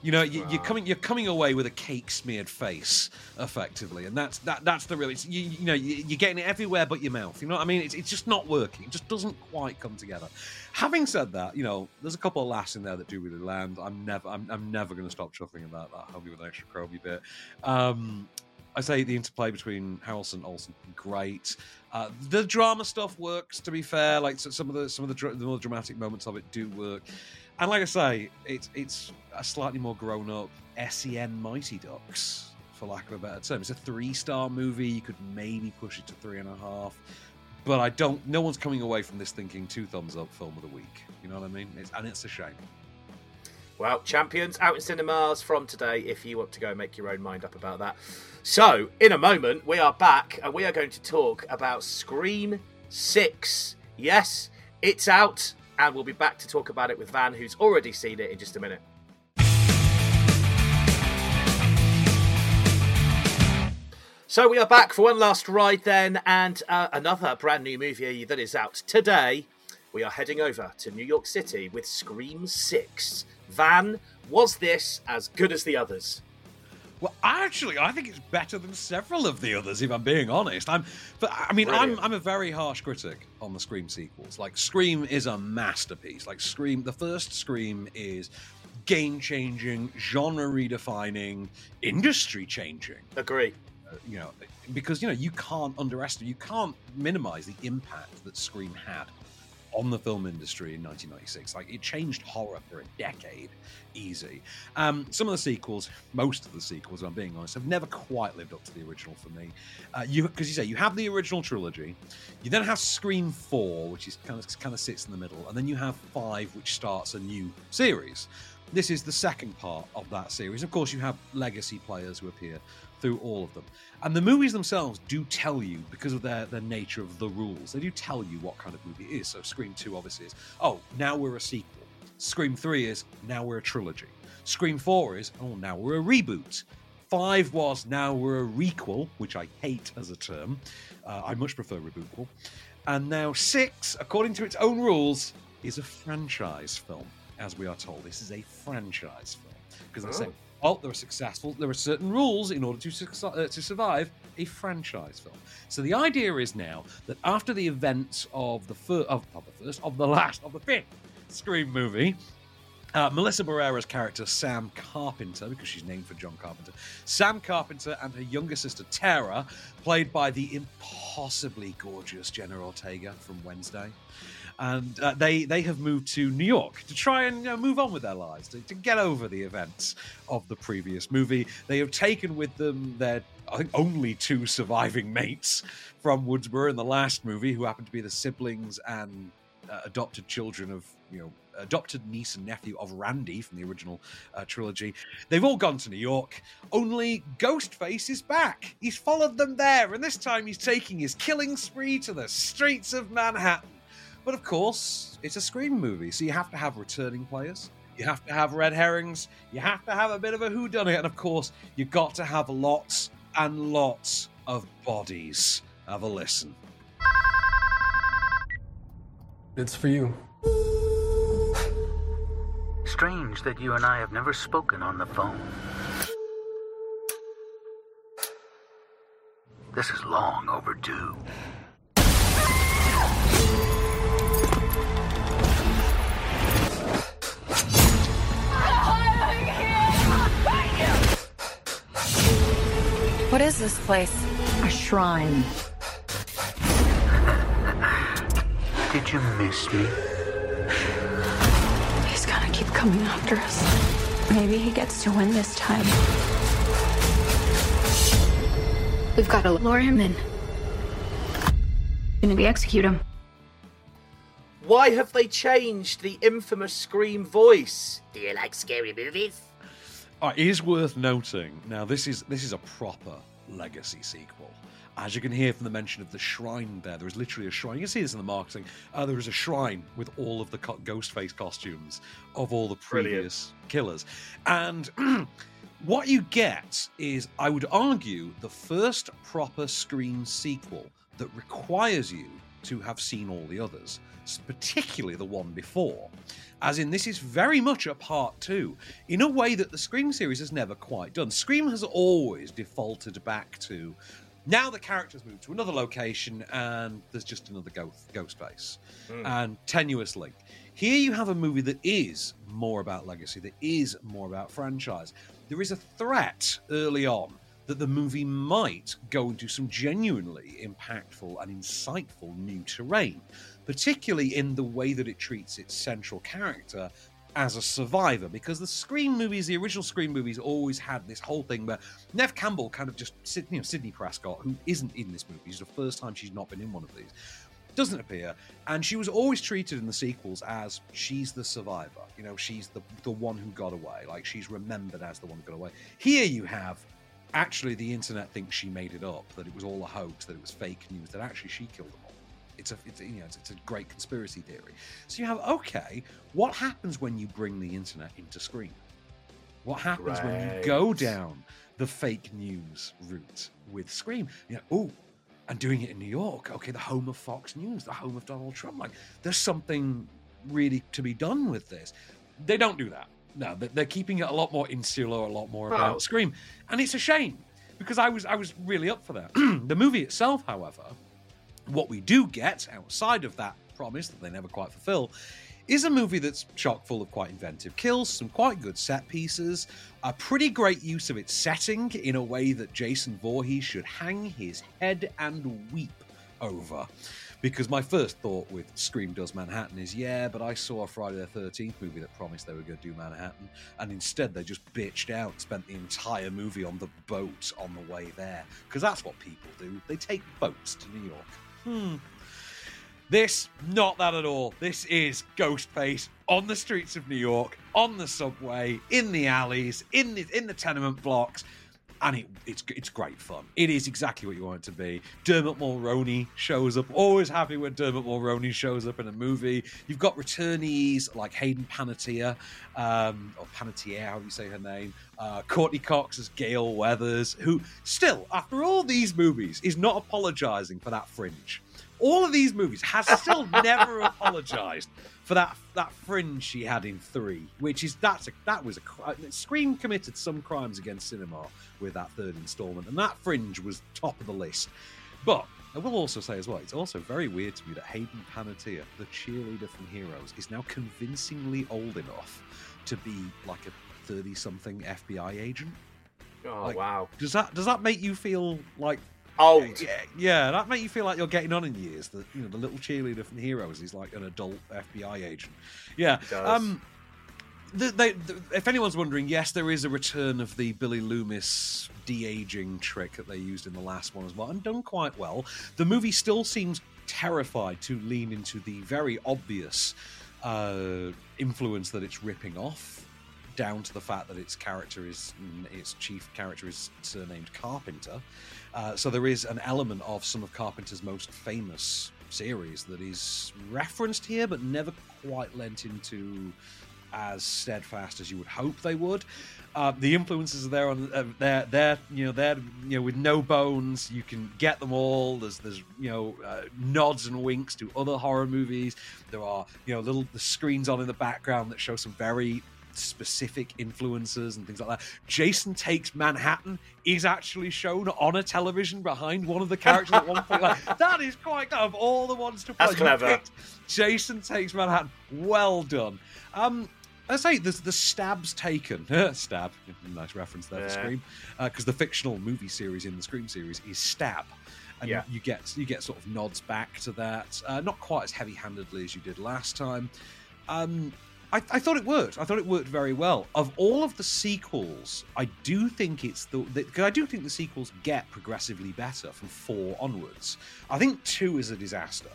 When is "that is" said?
68.24-68.54, 311.62-312.34, 313.40-313.96, 502.84-503.52, 530.98-531.36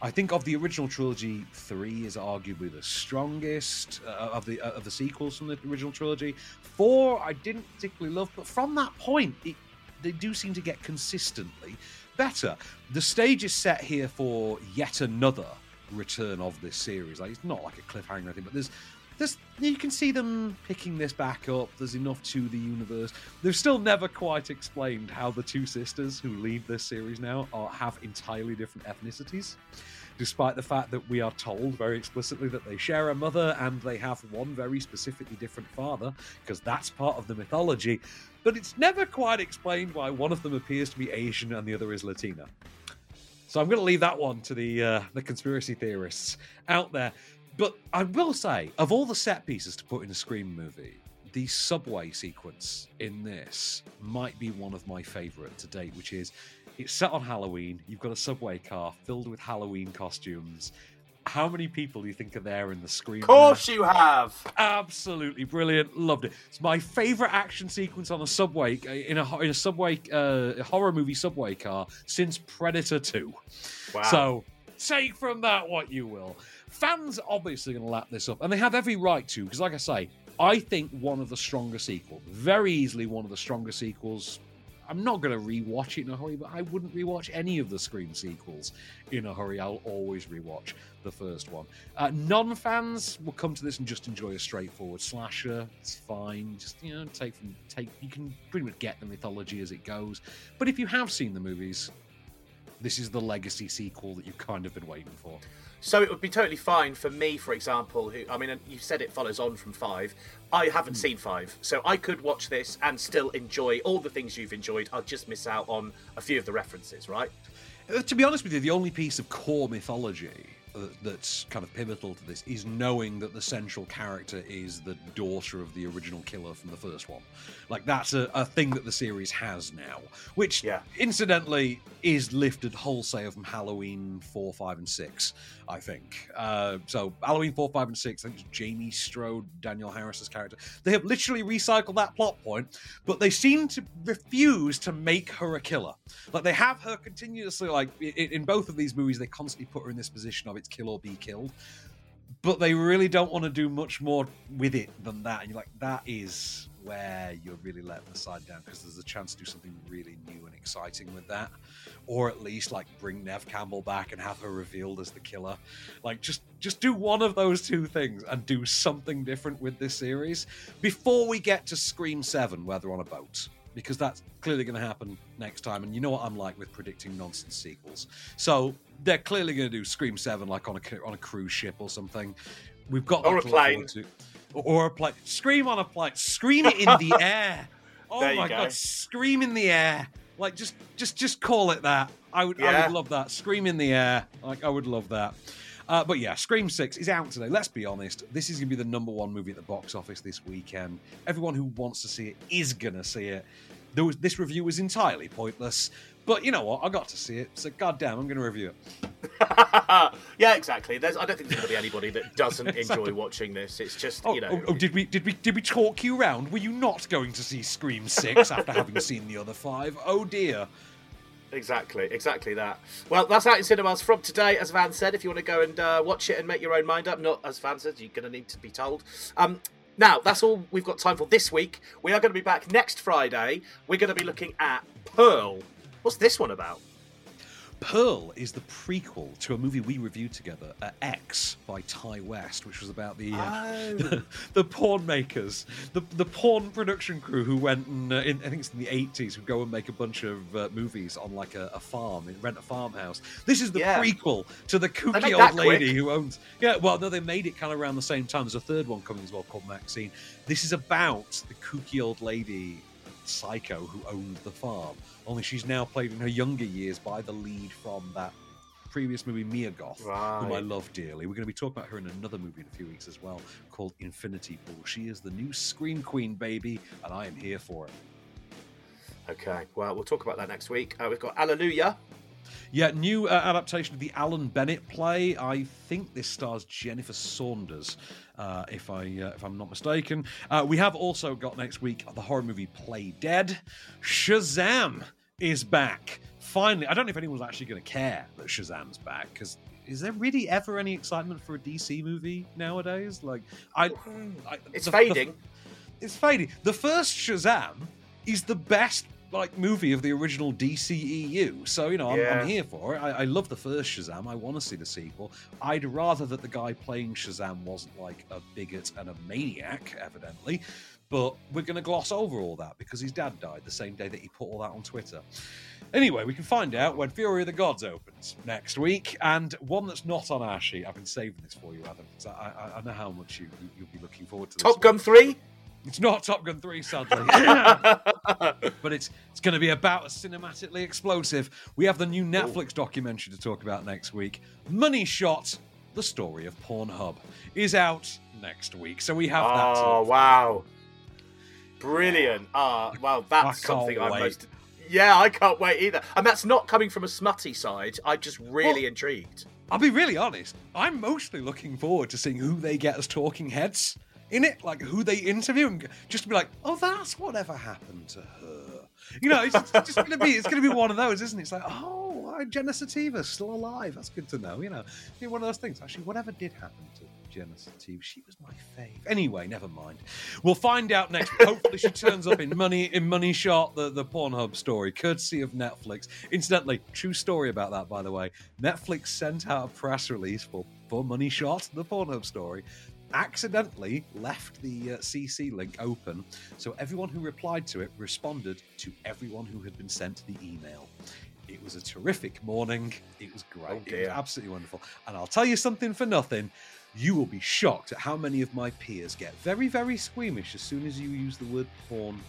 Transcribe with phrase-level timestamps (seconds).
[0.00, 4.70] I think of the original trilogy, three is arguably the strongest uh, of the uh,
[4.70, 6.36] of the sequels from the original trilogy.
[6.60, 9.56] Four, I didn't particularly love, but from that point, it,
[10.02, 11.76] they do seem to get consistently
[12.16, 12.56] better.
[12.92, 15.46] The stage is set here for yet another
[15.96, 17.20] return of this series.
[17.20, 18.70] Like it's not like a cliffhanger or anything, but there's
[19.18, 21.68] there's you can see them picking this back up.
[21.78, 23.12] There's enough to the universe.
[23.42, 27.68] They've still never quite explained how the two sisters who lead this series now are
[27.68, 29.54] have entirely different ethnicities,
[30.18, 33.80] despite the fact that we are told very explicitly that they share a mother and
[33.82, 38.00] they have one very specifically different father, because that's part of the mythology.
[38.42, 41.74] But it's never quite explained why one of them appears to be Asian and the
[41.74, 42.46] other is Latina.
[43.54, 46.38] So I'm going to leave that one to the uh, the conspiracy theorists
[46.68, 47.12] out there.
[47.56, 50.96] But I will say, of all the set pieces to put in a Scream movie,
[51.30, 56.32] the subway sequence in this might be one of my favourite to date, which is
[56.78, 57.80] it's set on Halloween.
[57.86, 60.72] You've got a subway car filled with Halloween costumes.
[61.26, 63.22] How many people do you think are there in the screen?
[63.22, 64.34] Of course you have.
[64.58, 65.98] Absolutely brilliant.
[65.98, 66.32] Loved it.
[66.48, 70.62] It's my favourite action sequence on a subway uh, in a in a subway uh,
[70.62, 73.32] horror movie subway car since Predator Two.
[73.94, 74.02] Wow.
[74.02, 74.44] So
[74.78, 76.36] take from that what you will.
[76.68, 79.74] Fans obviously going to lap this up, and they have every right to, because, like
[79.74, 80.08] I say,
[80.38, 84.40] I think one of the stronger sequels, very easily one of the stronger sequels.
[84.88, 87.70] I'm not going to rewatch it in a hurry, but I wouldn't rewatch any of
[87.70, 88.72] the Scream sequels
[89.12, 89.60] in a hurry.
[89.60, 91.66] I'll always rewatch the first one.
[91.96, 95.68] Uh, Non fans will come to this and just enjoy a straightforward slasher.
[95.80, 96.56] It's fine.
[96.58, 97.88] Just you know, take from take.
[98.00, 100.20] You can pretty much get the mythology as it goes.
[100.58, 101.90] But if you have seen the movies,
[102.80, 105.38] this is the legacy sequel that you've kind of been waiting for.
[105.80, 109.02] So it would be totally fine for me, for example, who I mean, you said
[109.02, 110.14] it follows on from five.
[110.52, 114.38] I haven't seen five, so I could watch this and still enjoy all the things
[114.38, 114.88] you've enjoyed.
[114.92, 117.30] I'll just miss out on a few of the references, right?
[117.94, 120.46] Uh, to be honest with you, the only piece of core mythology
[121.02, 125.60] that's kind of pivotal to this is knowing that the central character is the daughter
[125.60, 127.22] of the original killer from the first one.
[127.68, 130.00] Like that's a, a thing that the series has now,
[130.34, 130.80] which Yeah.
[130.98, 135.32] incidentally is lifted wholesale from Halloween four, five, and six.
[135.66, 137.14] I think uh, so.
[137.22, 138.24] Halloween four, five, and six.
[138.24, 140.58] I think it's Jamie Strode, Danielle Harris's character.
[140.82, 145.56] They have literally recycled that plot point, but they seem to refuse to make her
[145.56, 145.94] a killer.
[146.34, 147.68] Like they have her continuously.
[147.70, 150.74] Like in both of these movies, they constantly put her in this position of it's
[150.74, 151.52] kill or be killed.
[152.42, 155.40] But they really don't want to do much more with it than that.
[155.40, 159.02] And you're like, that is where you're really letting the side down because there's a
[159.02, 161.50] chance to do something really new and exciting with that.
[162.06, 165.56] Or at least like bring Neve Campbell back and have her revealed as the killer.
[166.02, 169.94] Like just just do one of those two things and do something different with this
[169.94, 170.46] series
[170.82, 173.48] before we get to Scream 7 where they're on a boat.
[173.74, 175.82] Because that's clearly going to happen next time.
[175.82, 178.06] And you know what I'm like with predicting nonsense sequels.
[178.36, 181.74] So they're clearly going to do Scream 7 like on a, on a cruise ship
[181.78, 182.34] or something.
[182.90, 183.86] We've got Or a plane.
[183.88, 184.04] to.
[184.54, 185.14] Or a plane.
[185.24, 186.12] Scream on a plane.
[186.14, 187.68] Scream it in the air.
[188.10, 188.56] Oh There my go.
[188.56, 188.72] god!
[188.72, 190.06] Scream in the air.
[190.38, 192.10] Like just, just, just call it that.
[192.32, 193.30] I would, I would love that.
[193.30, 194.26] Scream in the air.
[194.42, 195.34] Like I would love that.
[195.88, 197.48] Uh, but yeah, Scream Six is out today.
[197.48, 198.24] Let's be honest.
[198.32, 200.98] This is going to be the number one movie at the box office this weekend.
[201.26, 203.44] Everyone who wants to see it is going to see it.
[203.94, 205.90] There was, this review was entirely pointless,
[206.26, 206.80] but you know what?
[206.82, 209.10] I got to see it, so goddamn, I'm going to review it.
[210.38, 210.98] yeah, exactly.
[210.98, 213.80] There's, I don't think there's going to be anybody that doesn't enjoy watching this.
[213.80, 214.48] It's just, Oh, you know.
[214.50, 216.50] oh, oh, did we did we did we talk you round?
[216.50, 219.96] Were you not going to see Scream Six after having seen the other five?
[220.04, 220.66] Oh dear.
[221.52, 222.80] Exactly, exactly that.
[223.08, 225.14] Well, that's out in cinemas from today, as Van said.
[225.14, 227.20] If you want to go and uh, watch it and make your own mind up,
[227.20, 229.04] not as Van said, you're going to need to be told.
[229.36, 229.60] Um,
[229.96, 231.80] now, that's all we've got time for this week.
[232.02, 233.62] We are going to be back next Friday.
[233.86, 235.60] We're going to be looking at Pearl.
[236.04, 236.80] What's this one about?
[237.80, 242.66] Pearl is the prequel to a movie we reviewed together, uh, X by Ti West,
[242.66, 244.22] which was about the uh, Oh.
[244.52, 248.60] the, porn makers, the the porn production crew who went and uh, in, I think
[248.60, 251.54] it's in the eighties, who go and make a bunch of uh, movies on like
[251.54, 253.22] a, a farm, rent a farmhouse.
[253.46, 253.98] This is the Yeah.
[253.98, 255.96] prequel to the kooky old lady quick.
[255.96, 256.38] who owns.
[256.60, 258.44] Yeah, well, no, they made it kind of around the same time.
[258.44, 260.10] There's a third one coming as well called Maxine.
[260.44, 262.82] This is about the kooky old lady
[263.28, 264.96] psycho who owned the farm.
[265.26, 268.32] Only she's now played in her younger years by the lead from that
[268.90, 271.26] previous movie, Mia Goth, whom I love dearly.
[271.26, 273.20] We're going to be talking about her in another movie in a few weeks as
[273.20, 273.40] well,
[273.72, 274.84] called Infinity Pool.
[274.84, 277.92] She is the new Scream Queen, baby, and I am here for it.
[279.28, 280.94] Okay, well, we'll talk about that next week.
[281.00, 281.96] Uh, we've got Allelujah.
[282.72, 285.36] Yeah, new uh, adaptation of the Alan Bennett play.
[285.36, 287.96] I think this stars Jennifer Saunders,
[288.38, 290.24] uh, if I uh, if I'm not mistaken.
[290.50, 293.58] Uh, we have also got next week the horror movie Play Dead.
[294.02, 295.02] Shazam
[295.40, 296.86] is back finally.
[296.86, 299.58] I don't know if anyone's actually going to care that Shazam's back because.
[299.86, 303.22] Is there really ever any excitement for a DC movie nowadays?
[303.22, 303.42] Like,
[303.76, 303.90] I,
[304.48, 305.34] I It's the- the- fading.
[306.00, 306.48] it's fading.
[306.62, 307.74] The first Shazam
[308.24, 309.04] is the best
[309.34, 311.66] like movie of the original DCEU.
[311.68, 312.40] So you know, I'm, Yeah.
[312.40, 312.98] I'm here for it.
[312.98, 314.26] I, I love the first Shazam.
[314.26, 315.32] I want to see the sequel.
[315.60, 320.62] I'd rather that the guy playing Shazam wasn't like a bigot and a maniac, evidently.
[321.10, 324.08] But we're going to gloss over all that because his dad died the same day
[324.08, 325.20] that he put all that on Twitter.
[325.92, 329.86] Anyway, we can find out when Fury of the Gods opens next week, and one
[329.86, 330.86] that's not on our sheet.
[330.86, 333.46] I've been saving this for you, Adam, because I, I, I know how much you,
[333.60, 334.62] you, you'll be looking forward to this.
[334.62, 335.36] Top Gun 3?
[335.86, 337.18] It's not Top Gun 3, sadly.
[338.82, 341.50] but it's it's going to be about as cinematically explosive.
[341.76, 344.40] We have the new Netflix documentary to talk about next week.
[344.68, 345.56] Money Shot,
[345.94, 347.16] the story of Pornhub,
[347.54, 349.00] is out next week.
[349.02, 349.76] So we have that.
[349.76, 350.64] Oh, wow.
[351.80, 352.48] Brilliant.
[352.54, 354.20] Ah, well, that's something I'm wait.
[354.20, 354.46] most.
[354.88, 356.00] Yeah, I can't wait either.
[356.16, 357.98] And that's not coming from a smutty side.
[358.04, 359.46] I'm just really Well- intrigued.
[359.70, 360.56] I'll be really honest.
[360.74, 363.98] I'm mostly looking forward to seeing who they get as talking heads
[364.30, 368.08] in it, like who they interview, and just to be like, "Oh, that's whatever happened
[368.08, 368.80] to her."
[369.20, 371.38] You know, it's, just going to be it's going to be one of those, isn't
[371.38, 371.42] it?
[371.42, 373.94] It's like, "Oh, Jenna Sativa's still alive.
[373.94, 374.84] That's good to know." You know,
[375.20, 375.80] one of those things.
[375.80, 379.00] Actually, whatever did happen to Jenna Sativa, she was my fave.
[379.06, 379.98] Anyway, never mind.
[380.42, 381.30] We'll find out next.
[381.40, 385.50] Hopefully, she turns up in Money in Money Shot, the the Pornhub story, courtesy of
[385.50, 386.08] Netflix.
[386.30, 388.30] Incidentally, true story about that, by the way.
[388.62, 392.62] Netflix sent out a press release for for Money Shot, the Pornhub story.
[393.14, 396.24] Accidentally left the uh, CC link open,
[396.58, 400.88] so everyone who replied to it responded to everyone who had been sent the email.
[401.46, 402.92] It was a terrific morning.
[403.20, 403.86] It was great.
[403.86, 404.82] it was absolutely wonderful.
[405.06, 406.50] And I'll tell you something for nothing.
[406.96, 410.60] You will be shocked at how many of my peers get very, very squeamish as
[410.60, 412.20] soon as you use the word porn.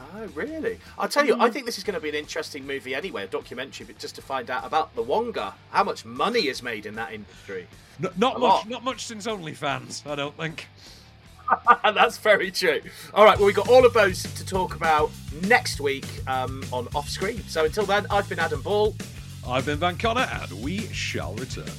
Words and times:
Oh, 0.00 0.26
really? 0.34 0.78
I'll 0.98 1.08
tell 1.08 1.26
you, 1.26 1.36
I 1.38 1.50
think 1.50 1.66
this 1.66 1.78
is 1.78 1.84
going 1.84 1.94
to 1.94 2.00
be 2.00 2.08
an 2.08 2.14
interesting 2.14 2.66
movie 2.66 2.94
anyway, 2.94 3.24
a 3.24 3.26
documentary, 3.26 3.86
but 3.86 3.98
just 3.98 4.14
to 4.16 4.22
find 4.22 4.50
out 4.50 4.64
about 4.64 4.94
the 4.94 5.02
Wonga, 5.02 5.54
how 5.70 5.84
much 5.84 6.04
money 6.04 6.48
is 6.48 6.62
made 6.62 6.86
in 6.86 6.94
that 6.96 7.12
industry. 7.12 7.66
N- 8.02 8.10
not 8.16 8.36
A 8.36 8.38
much, 8.38 8.48
lot. 8.50 8.68
not 8.68 8.84
much 8.84 9.06
since 9.06 9.26
OnlyFans, 9.26 10.06
I 10.06 10.14
don't 10.14 10.36
think. 10.36 10.68
That's 11.84 12.18
very 12.18 12.50
true. 12.50 12.80
All 13.14 13.24
right, 13.24 13.38
well, 13.38 13.46
we've 13.46 13.54
got 13.56 13.68
all 13.68 13.86
of 13.86 13.92
those 13.94 14.22
to 14.22 14.44
talk 14.44 14.74
about 14.74 15.10
next 15.42 15.80
week 15.80 16.06
um, 16.28 16.62
on 16.72 16.88
Off 16.94 17.08
Screen. 17.08 17.40
So 17.48 17.64
until 17.64 17.86
then, 17.86 18.06
I've 18.10 18.28
been 18.28 18.38
Adam 18.40 18.62
Ball. 18.62 18.94
I've 19.46 19.64
been 19.64 19.78
Van 19.78 19.96
Connor, 19.96 20.28
and 20.30 20.62
we 20.62 20.88
shall 20.88 21.34
return. 21.34 21.70